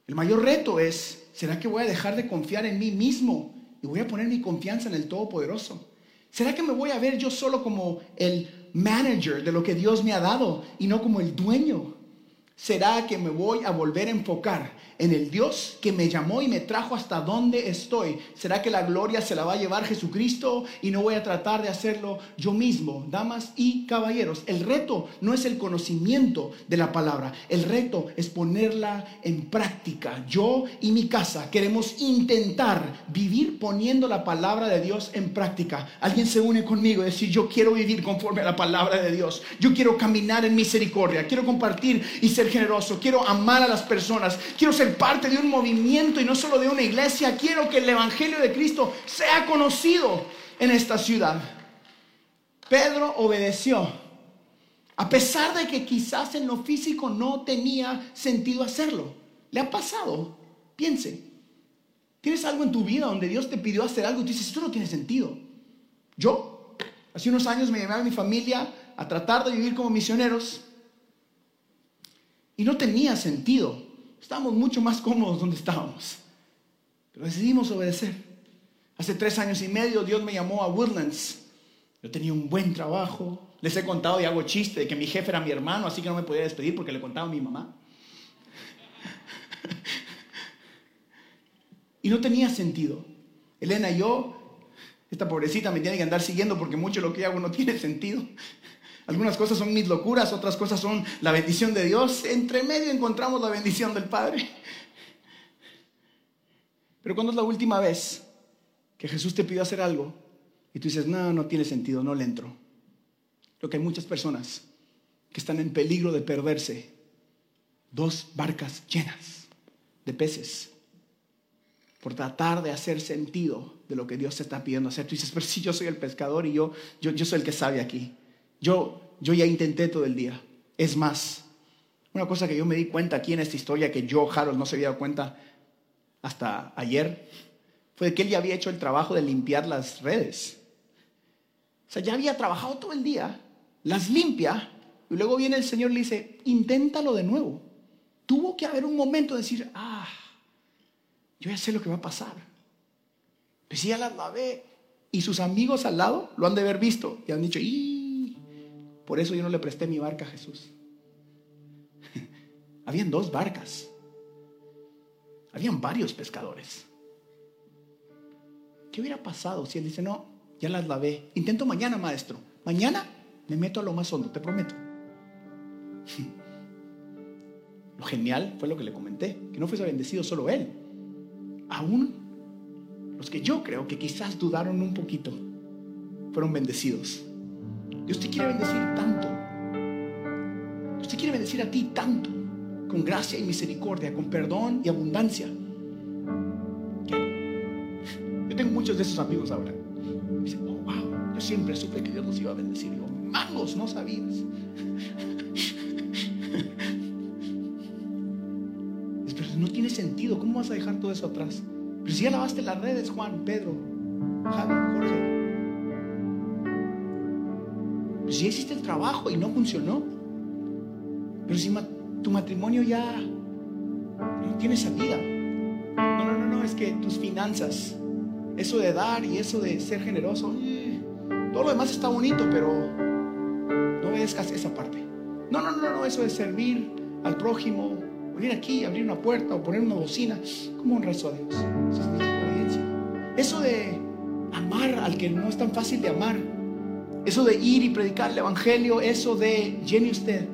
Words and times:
El 0.08 0.16
mayor 0.16 0.44
reto 0.44 0.80
es, 0.80 1.24
¿será 1.34 1.60
que 1.60 1.68
voy 1.68 1.84
a 1.84 1.88
dejar 1.88 2.16
de 2.16 2.28
confiar 2.28 2.66
en 2.66 2.80
mí 2.80 2.92
mismo 2.92 3.54
y 3.82 3.88
voy 3.88 4.00
a 4.00 4.08
poner 4.08 4.28
mi 4.28 4.42
confianza 4.42 4.90
en 4.90 4.96
el 4.96 5.08
Todopoderoso? 5.08 5.90
¿Será 6.32 6.56
que 6.56 6.64
me 6.64 6.74
voy 6.74 6.92
a 6.92 7.00
ver 7.00 7.18
yo 7.18 7.30
solo 7.30 7.64
como 7.64 8.02
el 8.16 8.61
manager 8.74 9.44
de 9.44 9.52
lo 9.52 9.64
que 9.64 9.76
Dios 9.76 10.04
me 10.04 10.14
ha 10.14 10.20
dado 10.20 10.64
y 10.80 10.88
no 10.88 11.02
como 11.02 11.20
el 11.20 11.36
dueño. 11.36 12.01
¿Será 12.62 13.08
que 13.08 13.18
me 13.18 13.32
voy 13.32 13.66
a 13.66 13.72
volver 13.72 14.08
a 14.08 14.12
enfocar 14.12 14.72
en 15.02 15.14
el 15.14 15.32
Dios 15.32 15.80
que 15.82 15.92
me 15.92 16.08
llamó 16.08 16.44
y 16.44 16.48
me 16.48 16.60
trajo 16.60 16.96
hasta 16.96 17.22
donde 17.22 17.70
estoy. 17.70 18.20
¿Será 18.36 18.62
que 18.62 18.70
la 18.70 18.84
gloria 18.84 19.20
se 19.20 19.34
la 19.34 19.44
va 19.44 19.54
a 19.54 19.60
llevar 19.60 19.84
Jesucristo 19.84 20.64
y 20.84 20.92
no 20.92 21.02
voy 21.02 21.16
a 21.16 21.24
tratar 21.24 21.64
de 21.64 21.70
hacerlo 21.70 22.20
yo 22.38 22.54
mismo? 22.54 23.08
Damas 23.10 23.54
y 23.56 23.88
caballeros, 23.88 24.44
el 24.46 24.60
reto 24.60 25.10
no 25.20 25.34
es 25.34 25.46
el 25.46 25.58
conocimiento 25.58 26.52
de 26.68 26.78
la 26.78 26.92
palabra, 26.92 27.34
el 27.50 27.64
reto 27.64 28.10
es 28.16 28.30
ponerla 28.30 29.06
en 29.24 29.48
práctica. 29.50 30.24
Yo 30.30 30.66
y 30.82 30.92
mi 30.92 31.08
casa 31.08 31.50
queremos 31.50 32.00
intentar 32.00 33.06
vivir 33.08 33.58
poniendo 33.58 34.08
la 34.08 34.24
palabra 34.24 34.68
de 34.68 34.82
Dios 34.82 35.10
en 35.14 35.32
práctica. 35.34 35.90
Alguien 36.00 36.28
se 36.28 36.40
une 36.40 36.64
conmigo 36.64 37.02
y 37.02 37.06
decir, 37.06 37.32
yo 37.32 37.50
quiero 37.50 37.74
vivir 37.74 38.04
conforme 38.04 38.42
a 38.42 38.46
la 38.46 38.56
palabra 38.56 39.02
de 39.02 39.12
Dios. 39.12 39.42
Yo 39.60 39.74
quiero 39.74 39.98
caminar 39.98 40.46
en 40.46 40.54
misericordia, 40.54 41.26
quiero 41.26 41.44
compartir 41.44 42.04
y 42.22 42.30
ser 42.30 42.51
generoso, 42.52 43.00
quiero 43.00 43.28
amar 43.28 43.64
a 43.64 43.68
las 43.68 43.82
personas, 43.82 44.38
quiero 44.58 44.74
ser 44.74 44.98
parte 44.98 45.30
de 45.30 45.38
un 45.38 45.50
movimiento 45.50 46.20
y 46.20 46.26
no 46.26 46.36
solo 46.36 46.60
de 46.60 46.70
una 46.70 46.82
iglesia. 46.82 47.38
Quiero 47.38 47.70
que 47.70 47.80
el 47.80 47.90
Evangelio 47.90 48.40
de 48.40 48.54
Cristo 48.54 48.94
sea 49.06 49.46
conocido 49.46 50.26
en 50.60 50.72
esta 50.72 50.98
ciudad. 50.98 51.42
Pedro 52.70 53.16
obedeció, 53.18 53.92
a 54.96 55.10
pesar 55.10 55.56
de 55.56 55.68
que 55.68 55.86
quizás 55.86 56.36
en 56.36 56.48
lo 56.48 56.64
físico 56.64 57.10
no 57.10 57.42
tenía 57.42 58.12
sentido 58.14 58.64
hacerlo. 58.64 59.14
¿Le 59.52 59.60
ha 59.60 59.70
pasado? 59.70 60.38
Piense. 60.76 61.32
¿Tienes 62.22 62.46
algo 62.46 62.64
en 62.64 62.72
tu 62.72 62.84
vida 62.84 63.08
donde 63.08 63.28
Dios 63.28 63.50
te 63.50 63.58
pidió 63.58 63.84
hacer 63.84 64.06
algo 64.06 64.22
y 64.22 64.24
tú 64.24 64.30
dices, 64.30 64.48
esto 64.48 64.62
no 64.62 64.72
tiene 64.72 64.88
sentido? 64.88 65.38
Yo, 66.16 66.76
hace 67.14 67.30
unos 67.30 67.48
años 67.48 67.72
me 67.72 67.80
llevé 67.80 67.94
a 67.94 68.04
mi 68.04 68.12
familia 68.12 68.72
a 68.96 69.08
tratar 69.08 69.44
de 69.44 69.52
vivir 69.52 69.74
como 69.74 69.90
misioneros 69.90 70.62
y 72.62 72.64
no 72.64 72.78
tenía 72.78 73.16
sentido 73.16 73.90
estábamos 74.22 74.54
mucho 74.54 74.82
más 74.82 75.02
cómodos 75.02 75.40
donde 75.40 75.56
estábamos. 75.56 76.18
Pero 77.12 77.26
decidimos 77.26 77.72
obedecer. 77.72 78.14
Hace 79.00 79.16
tres 79.16 79.40
años 79.40 79.64
y 79.64 79.68
medio 79.68 80.04
Dios 80.04 80.22
me 80.22 80.32
llamó 80.32 80.62
a 80.62 80.68
Woodlands. 80.68 81.40
Yo 82.04 82.12
tenía 82.12 82.32
un 82.32 82.52
buen 82.52 82.76
trabajo. 82.76 83.50
Les 83.62 83.76
he 83.78 83.84
contado 83.84 84.22
y 84.22 84.26
hago 84.26 84.44
chiste 84.44 84.82
de 84.82 84.88
que 84.88 84.96
mi 84.96 85.08
jefe 85.08 85.32
era 85.32 85.40
mi 85.40 85.50
hermano, 85.50 85.88
así 85.88 86.04
que 86.04 86.10
no 86.10 86.16
me 86.16 86.22
podía 86.22 86.44
despedir 86.44 86.76
porque 86.76 86.92
le 86.92 87.02
contaba 87.02 87.28
a 87.28 87.32
mi 87.32 87.42
mamá. 87.42 87.76
y 92.04 92.10
no 92.10 92.22
tenía 92.22 92.48
sentido. 92.48 93.04
Elena 93.60 93.90
y 93.90 93.98
yo, 93.98 94.68
esta 95.10 95.28
pobrecita 95.28 95.72
me 95.72 95.80
tiene 95.80 95.98
que 95.98 96.04
andar 96.04 96.22
siguiendo 96.22 96.60
porque 96.60 96.78
mucho 96.78 97.02
de 97.02 97.08
lo 97.08 97.14
que 97.14 97.26
hago 97.26 97.40
no 97.40 97.50
tiene 97.50 97.80
sentido. 97.80 98.24
Algunas 99.12 99.36
cosas 99.36 99.58
son 99.58 99.74
mis 99.74 99.90
locuras, 99.90 100.32
otras 100.32 100.56
cosas 100.56 100.80
son 100.80 101.04
la 101.20 101.34
bendición 101.34 101.74
de 101.74 101.84
Dios. 101.84 102.24
Entre 102.24 102.64
medio 102.64 102.90
encontramos 102.90 103.42
la 103.42 103.50
bendición 103.50 103.94
del 103.94 104.06
Padre. 104.06 104.50
Pero 107.04 107.14
cuando 107.14 107.34
es 107.34 107.36
la 107.36 107.44
última 107.44 107.82
vez 107.82 108.24
que 108.98 109.10
Jesús 109.10 109.36
te 109.36 109.44
pidió 109.44 109.64
hacer 109.64 109.82
algo 109.82 110.14
y 110.74 110.80
tú 110.80 110.88
dices, 110.88 111.08
no, 111.08 111.34
no 111.34 111.46
tiene 111.48 111.66
sentido, 111.66 112.02
no 112.02 112.16
le 112.16 112.24
entro. 112.24 112.56
lo 113.60 113.70
que 113.70 113.76
hay 113.76 113.84
muchas 113.84 114.06
personas 114.06 114.62
que 115.34 115.42
están 115.42 115.60
en 115.60 115.72
peligro 115.72 116.14
de 116.14 116.22
perderse. 116.22 116.94
Dos 117.92 118.28
barcas 118.34 118.88
llenas 118.88 119.48
de 120.06 120.14
peces 120.14 120.70
por 122.02 122.14
tratar 122.14 122.64
de 122.64 122.72
hacer 122.72 123.02
sentido 123.02 123.74
de 123.90 123.98
lo 123.98 124.08
que 124.08 124.16
Dios 124.16 124.38
te 124.38 124.44
está 124.44 124.64
pidiendo 124.64 124.88
hacer. 124.88 125.06
Tú 125.06 125.16
dices, 125.16 125.32
pero 125.32 125.46
si 125.46 125.60
yo 125.60 125.74
soy 125.74 125.88
el 125.88 125.98
pescador 125.98 126.46
y 126.46 126.54
yo, 126.54 126.72
yo, 127.02 127.12
yo 127.12 127.26
soy 127.26 127.40
el 127.40 127.46
que 127.46 127.52
sabe 127.52 127.82
aquí. 127.82 128.16
Yo, 128.62 129.02
yo 129.20 129.34
ya 129.34 129.46
intenté 129.46 129.88
todo 129.88 130.06
el 130.06 130.16
día. 130.16 130.40
Es 130.78 130.96
más, 130.96 131.44
una 132.14 132.28
cosa 132.28 132.48
que 132.48 132.56
yo 132.56 132.66
me 132.66 132.76
di 132.76 132.86
cuenta 132.86 133.18
aquí 133.18 133.34
en 133.34 133.40
esta 133.40 133.56
historia 133.56 133.92
que 133.92 134.06
yo, 134.06 134.32
Harold, 134.32 134.58
no 134.58 134.66
se 134.66 134.76
había 134.76 134.90
dado 134.90 135.00
cuenta 135.00 135.38
hasta 136.22 136.72
ayer, 136.76 137.28
fue 137.96 138.14
que 138.14 138.22
él 138.22 138.30
ya 138.30 138.38
había 138.38 138.56
hecho 138.56 138.70
el 138.70 138.80
trabajo 138.80 139.16
de 139.16 139.22
limpiar 139.22 139.68
las 139.68 140.02
redes. 140.02 140.60
O 141.90 141.92
sea, 141.92 142.02
ya 142.02 142.14
había 142.14 142.38
trabajado 142.38 142.78
todo 142.78 142.94
el 142.94 143.04
día, 143.04 143.42
las 143.84 144.10
limpia, 144.10 144.72
y 145.10 145.16
luego 145.16 145.36
viene 145.36 145.58
el 145.58 145.64
Señor 145.64 145.92
y 145.92 145.96
le 145.96 146.00
dice, 146.02 146.40
inténtalo 146.46 147.14
de 147.14 147.24
nuevo. 147.24 147.62
Tuvo 148.26 148.56
que 148.56 148.66
haber 148.66 148.86
un 148.86 148.96
momento 148.96 149.34
de 149.36 149.42
decir, 149.42 149.70
ah, 149.74 150.08
yo 151.40 151.50
ya 151.50 151.58
sé 151.58 151.72
lo 151.72 151.82
que 151.82 151.90
va 151.90 151.96
a 151.96 152.02
pasar. 152.02 152.34
Pues 153.68 153.84
ya 153.84 153.98
las 153.98 154.16
lavé. 154.16 154.64
Y 155.12 155.22
sus 155.22 155.42
amigos 155.42 155.86
al 155.86 155.98
lado 155.98 156.32
lo 156.38 156.48
han 156.48 156.56
de 156.56 156.62
haber 156.62 156.78
visto 156.78 157.22
y 157.28 157.34
han 157.34 157.42
dicho, 157.42 157.60
y 157.60 158.01
por 159.12 159.20
eso 159.20 159.36
yo 159.36 159.44
no 159.44 159.50
le 159.50 159.60
presté 159.60 159.88
mi 159.88 160.00
barca 160.00 160.24
a 160.24 160.28
Jesús. 160.30 160.72
Habían 162.86 163.12
dos 163.12 163.30
barcas. 163.30 163.90
Habían 165.52 165.82
varios 165.82 166.14
pescadores. 166.14 166.86
¿Qué 168.90 169.02
hubiera 169.02 169.22
pasado 169.22 169.66
si 169.66 169.80
él 169.80 169.84
dice, 169.84 170.02
no, 170.02 170.28
ya 170.62 170.70
las 170.70 170.88
lavé? 170.88 171.30
Intento 171.36 171.66
mañana, 171.66 171.98
maestro. 171.98 172.38
Mañana 172.64 173.04
me 173.50 173.58
meto 173.58 173.82
a 173.82 173.84
lo 173.84 173.92
más 173.92 174.14
hondo, 174.14 174.32
te 174.32 174.40
prometo. 174.40 174.76
Lo 178.00 178.06
genial 178.06 178.56
fue 178.60 178.70
lo 178.70 178.78
que 178.78 178.86
le 178.86 178.94
comenté, 178.94 179.38
que 179.52 179.60
no 179.60 179.68
fuese 179.68 179.84
bendecido 179.84 180.24
solo 180.24 180.48
él, 180.48 180.72
aún 181.70 183.16
los 183.18 183.30
que 183.30 183.42
yo 183.42 183.62
creo 183.62 183.90
que 183.90 184.00
quizás 184.00 184.40
dudaron 184.40 184.82
un 184.82 184.94
poquito, 184.94 185.34
fueron 186.32 186.54
bendecidos. 186.54 187.26
Dios 188.06 188.20
te 188.20 188.30
quiere 188.30 188.50
bendecir 188.50 188.96
tanto. 188.96 189.28
Dios 190.98 191.08
te 191.08 191.16
quiere 191.16 191.32
bendecir 191.32 191.62
a 191.62 191.70
ti 191.70 191.92
tanto, 191.94 192.30
con 192.88 193.04
gracia 193.04 193.38
y 193.40 193.44
misericordia, 193.44 194.14
con 194.14 194.26
perdón 194.26 194.82
y 194.84 194.90
abundancia. 194.90 195.48
Yo 198.50 198.56
tengo 198.56 198.72
muchos 198.72 198.98
de 198.98 199.04
esos 199.04 199.20
amigos 199.20 199.52
ahora. 199.52 199.72
Dicen, 200.44 200.62
oh, 200.68 200.74
wow, 200.84 201.34
yo 201.34 201.42
siempre 201.42 201.76
supe 201.76 202.04
que 202.04 202.12
Dios 202.12 202.26
nos 202.26 202.40
iba 202.40 202.52
a 202.52 202.56
bendecir. 202.56 202.92
Digo, 202.92 203.08
mangos, 203.08 203.78
no 203.78 203.88
sabías. 203.88 204.22
no 209.58 209.68
tiene 209.68 209.90
sentido. 209.90 210.40
¿Cómo 210.40 210.60
vas 210.60 210.72
a 210.72 210.74
dejar 210.74 211.00
todo 211.00 211.12
eso 211.12 211.28
atrás? 211.28 211.62
Pero 212.04 212.16
si 212.16 212.24
ya 212.24 212.32
lavaste 212.32 212.62
las 212.62 212.82
redes, 212.82 213.10
Juan, 213.10 213.44
Pedro, 213.46 213.76
Javi, 214.44 214.74
Jorge. 214.94 215.31
Ya 218.42 218.50
hiciste 218.50 218.74
el 218.74 218.82
trabajo 218.82 219.30
y 219.30 219.38
no 219.38 219.50
funcionó. 219.50 220.02
Pero 221.48 221.60
si 221.60 221.74
tu 222.22 222.32
matrimonio 222.32 222.82
ya 222.82 223.20
no 223.20 224.56
tiene 224.58 224.78
salida. 224.78 225.18
No, 225.18 226.26
no, 226.26 226.38
no, 226.38 226.46
no, 226.48 226.64
es 226.64 226.74
que 226.74 226.92
tus 227.02 227.18
finanzas, 227.18 227.96
eso 228.58 228.78
de 228.78 228.94
dar 228.94 229.24
y 229.26 229.38
eso 229.38 229.60
de 229.60 229.80
ser 229.80 230.02
generoso, 230.02 230.54
eh, 230.62 231.00
todo 231.54 231.64
lo 231.64 231.70
demás 231.70 231.92
está 231.92 232.08
bonito, 232.08 232.48
pero 232.50 232.72
no 234.02 234.10
obedezcas 234.10 234.52
esa 234.52 234.74
parte. 234.74 235.04
No, 235.50 235.62
no, 235.62 235.72
no, 235.72 235.90
no, 235.98 236.06
eso 236.06 236.22
de 236.22 236.30
servir 236.30 236.92
al 237.24 237.36
prójimo, 237.38 237.98
venir 238.36 238.54
aquí, 238.54 238.86
abrir 238.86 239.04
una 239.04 239.22
puerta 239.22 239.56
o 239.56 239.62
poner 239.62 239.82
una 239.82 239.96
bocina, 239.96 240.40
¿cómo 240.78 240.96
honras 240.96 241.26
a 241.26 241.32
Dios? 241.32 241.56
Es. 242.68 242.80
Eso 243.38 243.60
de 243.60 244.00
amar 244.54 244.96
al 244.96 245.18
que 245.18 245.30
no 245.30 245.48
es 245.48 245.58
tan 245.58 245.72
fácil 245.72 246.02
de 246.02 246.10
amar, 246.10 246.38
eso 247.26 247.44
de 247.44 247.56
ir 247.56 247.84
y 247.84 247.90
predicar 247.90 248.32
el 248.32 248.38
Evangelio, 248.40 249.02
eso 249.02 249.36
de 249.36 249.80
llene 249.86 250.12
usted. 250.12 250.48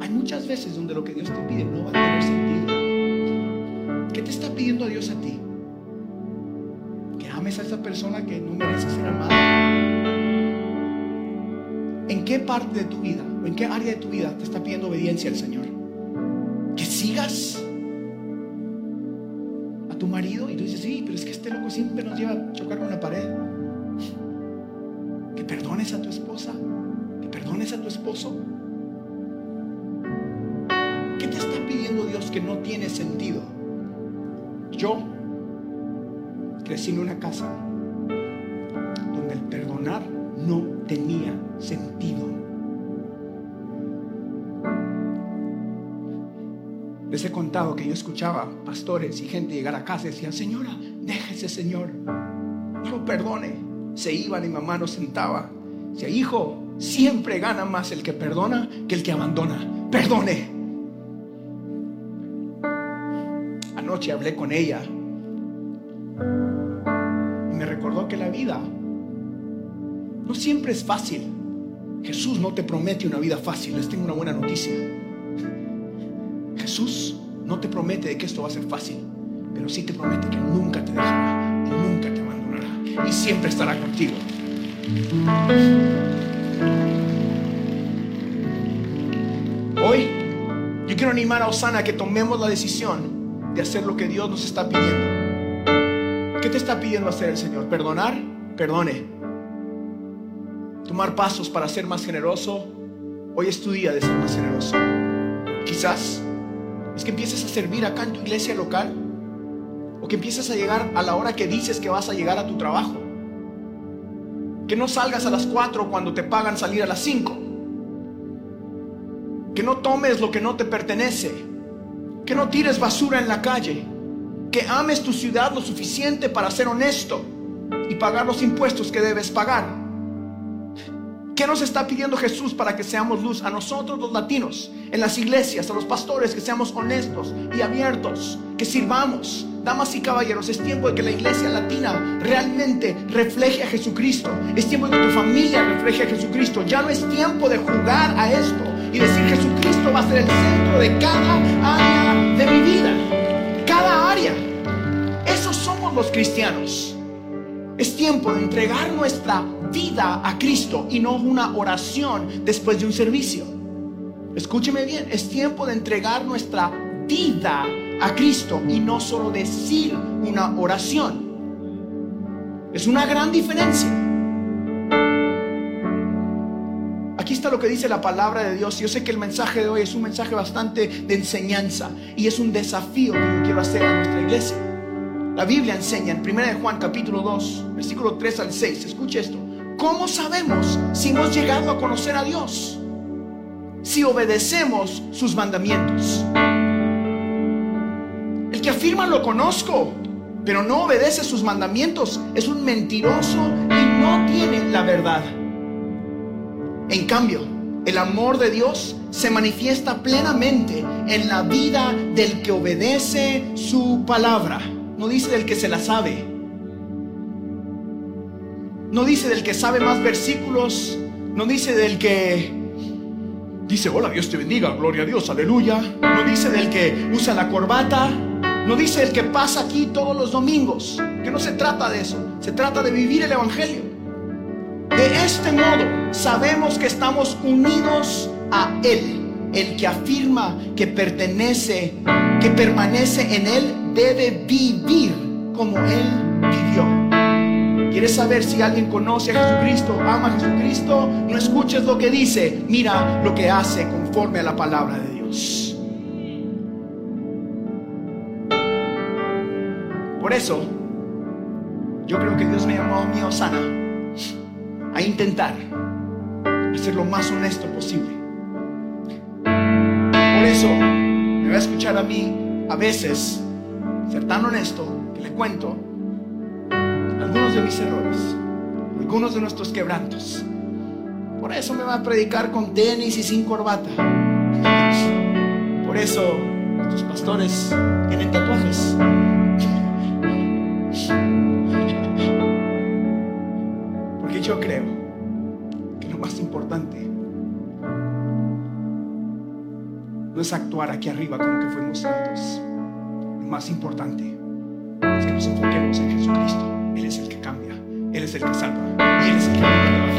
Hay 0.00 0.08
muchas 0.08 0.46
veces 0.46 0.74
donde 0.74 0.94
lo 0.94 1.04
que 1.04 1.12
Dios 1.14 1.28
te 1.28 1.40
pide 1.42 1.64
no 1.64 1.84
va 1.84 1.90
a 1.90 1.92
tener 1.92 2.22
sentido. 2.22 4.08
¿Qué 4.12 4.22
te 4.22 4.30
está 4.30 4.48
pidiendo 4.54 4.86
Dios 4.86 5.10
a 5.10 5.14
ti? 5.20 5.38
Que 7.18 7.28
ames 7.28 7.58
a 7.58 7.62
esa 7.62 7.82
persona 7.82 8.24
que 8.24 8.40
no 8.40 8.52
merece 8.52 8.90
ser 8.90 9.06
amada. 9.06 9.62
¿En 12.08 12.24
qué 12.24 12.38
parte 12.40 12.80
de 12.80 12.84
tu 12.84 13.00
vida 13.00 13.22
o 13.42 13.46
en 13.46 13.54
qué 13.54 13.66
área 13.66 13.92
de 13.92 13.98
tu 13.98 14.08
vida 14.08 14.36
te 14.36 14.44
está 14.44 14.62
pidiendo 14.62 14.88
obediencia 14.88 15.28
el 15.30 15.36
Señor? 15.36 15.66
Que 16.76 16.84
sigas 16.84 17.62
tu 20.02 20.08
marido 20.08 20.50
y 20.50 20.56
tú 20.56 20.64
dices, 20.64 20.80
sí, 20.80 21.04
pero 21.06 21.16
es 21.16 21.24
que 21.24 21.30
este 21.30 21.48
loco 21.48 21.70
siempre 21.70 22.02
nos 22.02 22.18
lleva 22.18 22.32
a 22.32 22.52
chocar 22.54 22.76
con 22.76 22.90
la 22.90 22.98
pared. 22.98 23.22
Que 25.36 25.44
perdones 25.44 25.94
a 25.94 26.02
tu 26.02 26.08
esposa, 26.08 26.52
que 27.20 27.28
perdones 27.28 27.72
a 27.72 27.80
tu 27.80 27.86
esposo. 27.86 28.36
¿Qué 31.20 31.28
te 31.28 31.36
está 31.36 31.66
pidiendo 31.68 32.04
Dios 32.06 32.32
que 32.32 32.40
no 32.40 32.58
tiene 32.58 32.88
sentido? 32.88 33.42
Yo 34.72 34.98
crecí 36.64 36.90
en 36.90 36.98
una 36.98 37.20
casa 37.20 37.48
donde 39.14 39.34
el 39.34 39.40
perdonar 39.42 40.02
no 40.36 40.81
He 47.24 47.30
contado 47.30 47.76
que 47.76 47.86
yo 47.86 47.92
escuchaba 47.92 48.48
pastores 48.64 49.20
y 49.20 49.28
gente 49.28 49.54
llegar 49.54 49.76
a 49.76 49.84
casa 49.84 50.08
y 50.08 50.10
decían, 50.10 50.32
señora, 50.32 50.76
déjese 51.02 51.48
Señor, 51.48 51.94
no 51.94 52.90
lo 52.90 53.04
perdone. 53.04 53.54
Se 53.94 54.12
iban 54.12 54.44
y 54.44 54.48
mamá 54.48 54.76
nos 54.76 54.90
sentaba. 54.90 55.48
Decía, 55.92 56.08
hijo, 56.08 56.74
siempre 56.78 57.38
gana 57.38 57.64
más 57.64 57.92
el 57.92 58.02
que 58.02 58.12
perdona 58.12 58.68
que 58.88 58.96
el 58.96 59.04
que 59.04 59.12
abandona. 59.12 59.88
Perdone. 59.90 60.50
Anoche 63.76 64.10
hablé 64.10 64.34
con 64.34 64.50
ella 64.50 64.82
y 67.52 67.54
me 67.54 67.64
recordó 67.66 68.08
que 68.08 68.16
la 68.16 68.30
vida 68.30 68.58
no 70.26 70.34
siempre 70.34 70.72
es 70.72 70.82
fácil. 70.82 71.22
Jesús 72.02 72.40
no 72.40 72.52
te 72.52 72.64
promete 72.64 73.06
una 73.06 73.18
vida 73.18 73.36
fácil. 73.36 73.76
Les 73.76 73.88
tengo 73.88 74.06
una 74.06 74.14
buena 74.14 74.32
noticia. 74.32 75.01
Jesús 76.72 77.14
no 77.44 77.60
te 77.60 77.68
promete 77.68 78.16
que 78.16 78.24
esto 78.24 78.40
va 78.40 78.48
a 78.48 78.50
ser 78.50 78.62
fácil, 78.62 78.96
pero 79.52 79.68
sí 79.68 79.82
te 79.82 79.92
promete 79.92 80.26
que 80.30 80.38
nunca 80.38 80.82
te 80.82 80.90
dejará 80.90 81.66
nunca 81.66 82.14
te 82.14 82.18
abandonará 82.18 83.06
y 83.06 83.12
siempre 83.12 83.50
estará 83.50 83.78
contigo. 83.78 84.14
Hoy 89.86 90.08
yo 90.88 90.96
quiero 90.96 91.10
animar 91.10 91.42
a 91.42 91.48
Osana 91.48 91.80
a 91.80 91.84
que 91.84 91.92
tomemos 91.92 92.40
la 92.40 92.48
decisión 92.48 93.52
de 93.54 93.60
hacer 93.60 93.82
lo 93.82 93.94
que 93.94 94.08
Dios 94.08 94.30
nos 94.30 94.42
está 94.42 94.66
pidiendo. 94.66 96.40
¿Qué 96.40 96.48
te 96.48 96.56
está 96.56 96.80
pidiendo 96.80 97.10
hacer 97.10 97.28
el 97.28 97.36
Señor? 97.36 97.66
¿Perdonar? 97.66 98.18
Perdone 98.56 99.04
tomar 100.88 101.14
pasos 101.14 101.50
para 101.50 101.68
ser 101.68 101.86
más 101.86 102.04
generoso, 102.04 102.66
hoy 103.34 103.48
es 103.48 103.62
tu 103.62 103.72
día 103.72 103.92
de 103.92 104.00
ser 104.00 104.14
más 104.16 104.34
generoso. 104.34 104.74
Quizás 105.66 106.22
es 106.96 107.04
que 107.04 107.10
empieces 107.10 107.44
a 107.44 107.48
servir 107.48 107.84
acá 107.86 108.02
en 108.04 108.12
tu 108.12 108.20
iglesia 108.20 108.54
local 108.54 108.92
o 110.00 110.08
que 110.08 110.16
empieces 110.16 110.50
a 110.50 110.54
llegar 110.54 110.90
a 110.94 111.02
la 111.02 111.14
hora 111.14 111.34
que 111.34 111.46
dices 111.46 111.80
que 111.80 111.88
vas 111.88 112.08
a 112.08 112.14
llegar 112.14 112.38
a 112.38 112.46
tu 112.46 112.56
trabajo. 112.58 112.94
Que 114.68 114.76
no 114.76 114.88
salgas 114.88 115.26
a 115.26 115.30
las 115.30 115.46
4 115.46 115.90
cuando 115.90 116.14
te 116.14 116.22
pagan 116.22 116.56
salir 116.56 116.82
a 116.82 116.86
las 116.86 116.98
5. 117.00 117.38
Que 119.54 119.62
no 119.62 119.78
tomes 119.78 120.20
lo 120.20 120.30
que 120.30 120.40
no 120.40 120.56
te 120.56 120.64
pertenece. 120.64 121.32
Que 122.26 122.34
no 122.34 122.48
tires 122.48 122.78
basura 122.78 123.20
en 123.20 123.28
la 123.28 123.42
calle. 123.42 123.84
Que 124.50 124.66
ames 124.68 125.02
tu 125.02 125.12
ciudad 125.12 125.52
lo 125.52 125.60
suficiente 125.60 126.28
para 126.28 126.50
ser 126.50 126.68
honesto 126.68 127.24
y 127.88 127.94
pagar 127.94 128.26
los 128.26 128.42
impuestos 128.42 128.92
que 128.92 129.00
debes 129.00 129.30
pagar 129.30 129.81
¿Qué 131.34 131.46
nos 131.46 131.62
está 131.62 131.86
pidiendo 131.86 132.16
Jesús 132.18 132.52
para 132.52 132.76
que 132.76 132.84
seamos 132.84 133.22
luz 133.22 133.42
a 133.42 133.48
nosotros 133.48 133.98
los 133.98 134.12
latinos, 134.12 134.70
en 134.90 135.00
las 135.00 135.16
iglesias, 135.16 135.70
a 135.70 135.74
los 135.74 135.86
pastores, 135.86 136.34
que 136.34 136.42
seamos 136.42 136.72
honestos 136.74 137.32
y 137.56 137.62
abiertos, 137.62 138.38
que 138.58 138.66
sirvamos? 138.66 139.46
Damas 139.64 139.94
y 139.94 140.02
caballeros, 140.02 140.50
es 140.50 140.62
tiempo 140.62 140.88
de 140.88 140.94
que 140.94 141.02
la 141.02 141.12
iglesia 141.12 141.48
latina 141.48 142.18
realmente 142.20 142.94
refleje 143.08 143.62
a 143.62 143.66
Jesucristo. 143.66 144.30
Es 144.56 144.66
tiempo 144.66 144.88
de 144.88 144.98
que 144.98 145.06
tu 145.06 145.12
familia 145.12 145.64
refleje 145.64 146.02
a 146.02 146.06
Jesucristo. 146.06 146.64
Ya 146.66 146.82
no 146.82 146.90
es 146.90 147.08
tiempo 147.08 147.48
de 147.48 147.56
jugar 147.58 148.14
a 148.18 148.30
esto 148.30 148.64
y 148.92 148.98
decir 148.98 149.24
Jesucristo 149.24 149.90
va 149.90 150.00
a 150.00 150.08
ser 150.08 150.18
el 150.18 150.26
centro 150.26 150.78
de 150.80 150.98
cada 150.98 151.36
área 151.76 152.36
de 152.36 152.46
mi 152.46 152.60
vida. 152.72 152.92
Cada 153.66 154.10
área. 154.10 154.34
Esos 155.26 155.56
somos 155.56 155.94
los 155.94 156.10
cristianos. 156.10 156.94
Es 157.78 157.96
tiempo 157.96 158.34
de 158.34 158.42
entregar 158.42 158.92
nuestra 158.92 159.42
vida 159.72 160.20
a 160.22 160.38
Cristo 160.38 160.86
y 160.90 161.00
no 161.00 161.16
una 161.16 161.56
oración 161.56 162.44
después 162.44 162.78
de 162.78 162.86
un 162.86 162.92
servicio. 162.92 163.44
Escúcheme 164.34 164.84
bien, 164.84 165.08
es 165.10 165.28
tiempo 165.28 165.66
de 165.66 165.72
entregar 165.72 166.24
nuestra 166.24 166.70
vida 167.06 167.64
a 168.00 168.14
Cristo 168.14 168.62
y 168.68 168.80
no 168.80 169.00
solo 169.00 169.30
decir 169.30 169.94
una 169.94 170.58
oración. 170.58 171.32
Es 172.72 172.86
una 172.86 173.04
gran 173.04 173.32
diferencia. 173.32 173.90
Aquí 177.18 177.34
está 177.34 177.50
lo 177.50 177.58
que 177.58 177.68
dice 177.68 177.88
la 177.88 178.00
palabra 178.00 178.42
de 178.42 178.56
Dios. 178.56 178.78
Yo 178.78 178.88
sé 178.88 179.04
que 179.04 179.10
el 179.10 179.18
mensaje 179.18 179.60
de 179.60 179.68
hoy 179.68 179.82
es 179.82 179.94
un 179.94 180.02
mensaje 180.02 180.34
bastante 180.34 180.88
de 180.88 181.14
enseñanza 181.14 181.90
y 182.16 182.26
es 182.26 182.38
un 182.38 182.52
desafío 182.52 183.12
que 183.12 183.20
yo 183.20 183.42
quiero 183.44 183.60
hacer 183.60 183.84
a 183.84 183.96
nuestra 183.96 184.20
iglesia. 184.22 184.56
La 185.36 185.44
Biblia 185.44 185.74
enseña 185.74 186.14
en 186.14 186.20
1 186.20 186.60
Juan 186.60 186.78
capítulo 186.78 187.22
2, 187.22 187.74
versículo 187.76 188.14
3 188.14 188.40
al 188.40 188.52
6. 188.52 188.84
Escuche 188.86 189.20
esto. 189.20 189.51
¿Cómo 189.76 190.08
sabemos 190.08 190.78
si 190.92 191.10
hemos 191.10 191.34
llegado 191.34 191.70
a 191.70 191.78
conocer 191.78 192.16
a 192.16 192.24
Dios? 192.24 192.78
Si 193.82 194.04
obedecemos 194.04 195.02
sus 195.10 195.34
mandamientos. 195.34 196.24
El 198.52 198.60
que 198.60 198.70
afirma 198.70 199.06
lo 199.06 199.22
conozco, 199.22 199.92
pero 200.44 200.62
no 200.62 200.84
obedece 200.84 201.24
sus 201.24 201.42
mandamientos 201.42 202.20
es 202.34 202.48
un 202.48 202.64
mentiroso 202.64 203.38
y 203.70 204.00
no 204.00 204.26
tiene 204.26 204.70
la 204.70 204.82
verdad. 204.82 205.22
En 206.88 207.06
cambio, 207.06 207.40
el 207.86 207.98
amor 207.98 208.38
de 208.38 208.50
Dios 208.50 208.96
se 209.10 209.30
manifiesta 209.30 210.02
plenamente 210.02 210.84
en 211.08 211.28
la 211.28 211.42
vida 211.42 211.92
del 212.14 212.42
que 212.42 212.52
obedece 212.52 213.52
su 213.54 214.04
palabra. 214.06 214.60
No 214.96 215.08
dice 215.08 215.30
del 215.30 215.44
que 215.44 215.56
se 215.56 215.68
la 215.68 215.78
sabe. 215.78 216.31
No 218.92 219.04
dice 219.04 219.30
del 219.30 219.42
que 219.42 219.54
sabe 219.54 219.80
más 219.80 220.02
versículos. 220.02 220.98
No 221.34 221.46
dice 221.46 221.74
del 221.74 221.96
que 221.96 222.52
dice, 223.66 223.88
hola, 223.88 224.10
Dios 224.10 224.28
te 224.28 224.36
bendiga, 224.36 224.76
gloria 224.76 225.04
a 225.04 225.06
Dios, 225.06 225.30
aleluya. 225.30 225.80
No 226.02 226.24
dice 226.24 226.50
del 226.50 226.68
que 226.68 227.10
usa 227.10 227.32
la 227.32 227.48
corbata. 227.48 228.10
No 228.10 228.76
dice 228.76 229.02
el 229.02 229.12
que 229.12 229.24
pasa 229.24 229.62
aquí 229.62 229.88
todos 229.94 230.14
los 230.14 230.30
domingos. 230.30 231.00
Que 231.24 231.30
no 231.30 231.38
se 231.38 231.52
trata 231.52 231.88
de 231.88 232.02
eso. 232.02 232.18
Se 232.40 232.52
trata 232.52 232.82
de 232.82 232.90
vivir 232.90 233.22
el 233.22 233.32
Evangelio. 233.32 233.80
De 234.90 235.24
este 235.24 235.52
modo 235.52 236.12
sabemos 236.12 236.78
que 236.78 236.86
estamos 236.86 237.38
unidos 237.42 238.28
a 238.50 238.78
Él. 238.84 239.22
El 239.54 239.76
que 239.76 239.86
afirma 239.86 240.58
que 240.76 240.86
pertenece, 240.86 241.94
que 242.42 242.50
permanece 242.50 243.36
en 243.36 243.46
Él, 243.46 243.74
debe 243.94 244.44
vivir 244.46 245.14
como 245.54 245.78
Él 245.78 246.40
vivió. 246.42 247.01
¿Quieres 247.92 248.14
saber 248.14 248.42
si 248.42 248.62
alguien 248.62 248.86
conoce 248.86 249.36
a 249.36 249.44
Jesucristo, 249.44 249.94
ama 250.00 250.28
a 250.28 250.30
Jesucristo? 250.32 251.06
No 251.28 251.36
escuches 251.36 251.84
lo 251.84 251.98
que 251.98 252.10
dice, 252.10 252.64
mira 252.66 253.22
lo 253.22 253.34
que 253.34 253.50
hace 253.50 253.86
conforme 253.86 254.38
a 254.38 254.44
la 254.44 254.56
palabra 254.56 254.98
de 254.98 255.14
Dios. 255.14 255.76
Por 260.22 260.32
eso, 260.32 260.64
yo 262.06 262.18
creo 262.18 262.34
que 262.38 262.46
Dios 262.46 262.66
me 262.66 262.76
llamó 262.76 263.00
a 263.00 263.04
mí, 263.04 263.20
Osana, 263.20 263.60
a 264.94 265.02
intentar 265.02 265.52
ser 266.74 266.94
lo 266.94 267.04
más 267.04 267.30
honesto 267.30 267.66
posible. 267.66 268.16
Por 269.42 270.44
eso, 270.46 270.68
me 270.68 271.50
va 271.50 271.56
a 271.56 271.58
escuchar 271.58 271.98
a 271.98 272.02
mí 272.02 272.66
a 272.70 272.74
veces 272.74 273.42
ser 274.10 274.26
tan 274.26 274.46
honesto 274.46 274.86
que 275.14 275.20
le 275.20 275.32
cuento 275.32 275.91
algunos 277.22 277.54
de 277.54 277.60
mis 277.62 277.78
errores, 277.78 278.36
algunos 278.98 279.34
de 279.34 279.40
nuestros 279.40 279.68
quebrantos. 279.68 280.44
Por 281.40 281.52
eso 281.52 281.74
me 281.74 281.82
va 281.82 281.94
a 281.94 282.02
predicar 282.02 282.50
con 282.50 282.74
tenis 282.74 283.16
y 283.16 283.22
sin 283.22 283.44
corbata. 283.44 283.88
Por 285.86 285.96
eso 285.96 286.36
nuestros 286.76 287.02
pastores 287.04 287.74
tienen 288.08 288.30
tatuajes. 288.30 288.96
Porque 294.20 294.40
yo 294.40 294.58
creo 294.60 294.84
que 296.00 296.08
lo 296.08 296.18
más 296.18 296.38
importante 296.40 297.08
no 300.34 300.40
es 300.40 300.52
actuar 300.52 300.90
aquí 300.90 301.08
arriba 301.08 301.38
como 301.38 301.60
que 301.60 301.66
fuimos 301.68 301.98
santos. 301.98 302.60
Lo 303.40 303.46
más 303.46 303.68
importante 303.70 304.36
es 305.18 305.26
que 305.26 305.32
nos 305.32 305.46
enfoquemos 305.46 305.98
en 305.98 306.18
Jesucristo. 306.18 306.71
Él 306.96 307.06
es 307.06 307.18
el 307.18 307.28
que 307.28 307.40
cambia, 307.40 307.74
Él 308.12 308.22
es 308.24 308.34
el 308.34 308.42
que 308.42 308.54
salva 308.54 309.24
y 309.24 309.30
Él 309.30 309.36
es 309.36 309.48
el 309.48 309.54
que 309.54 310.11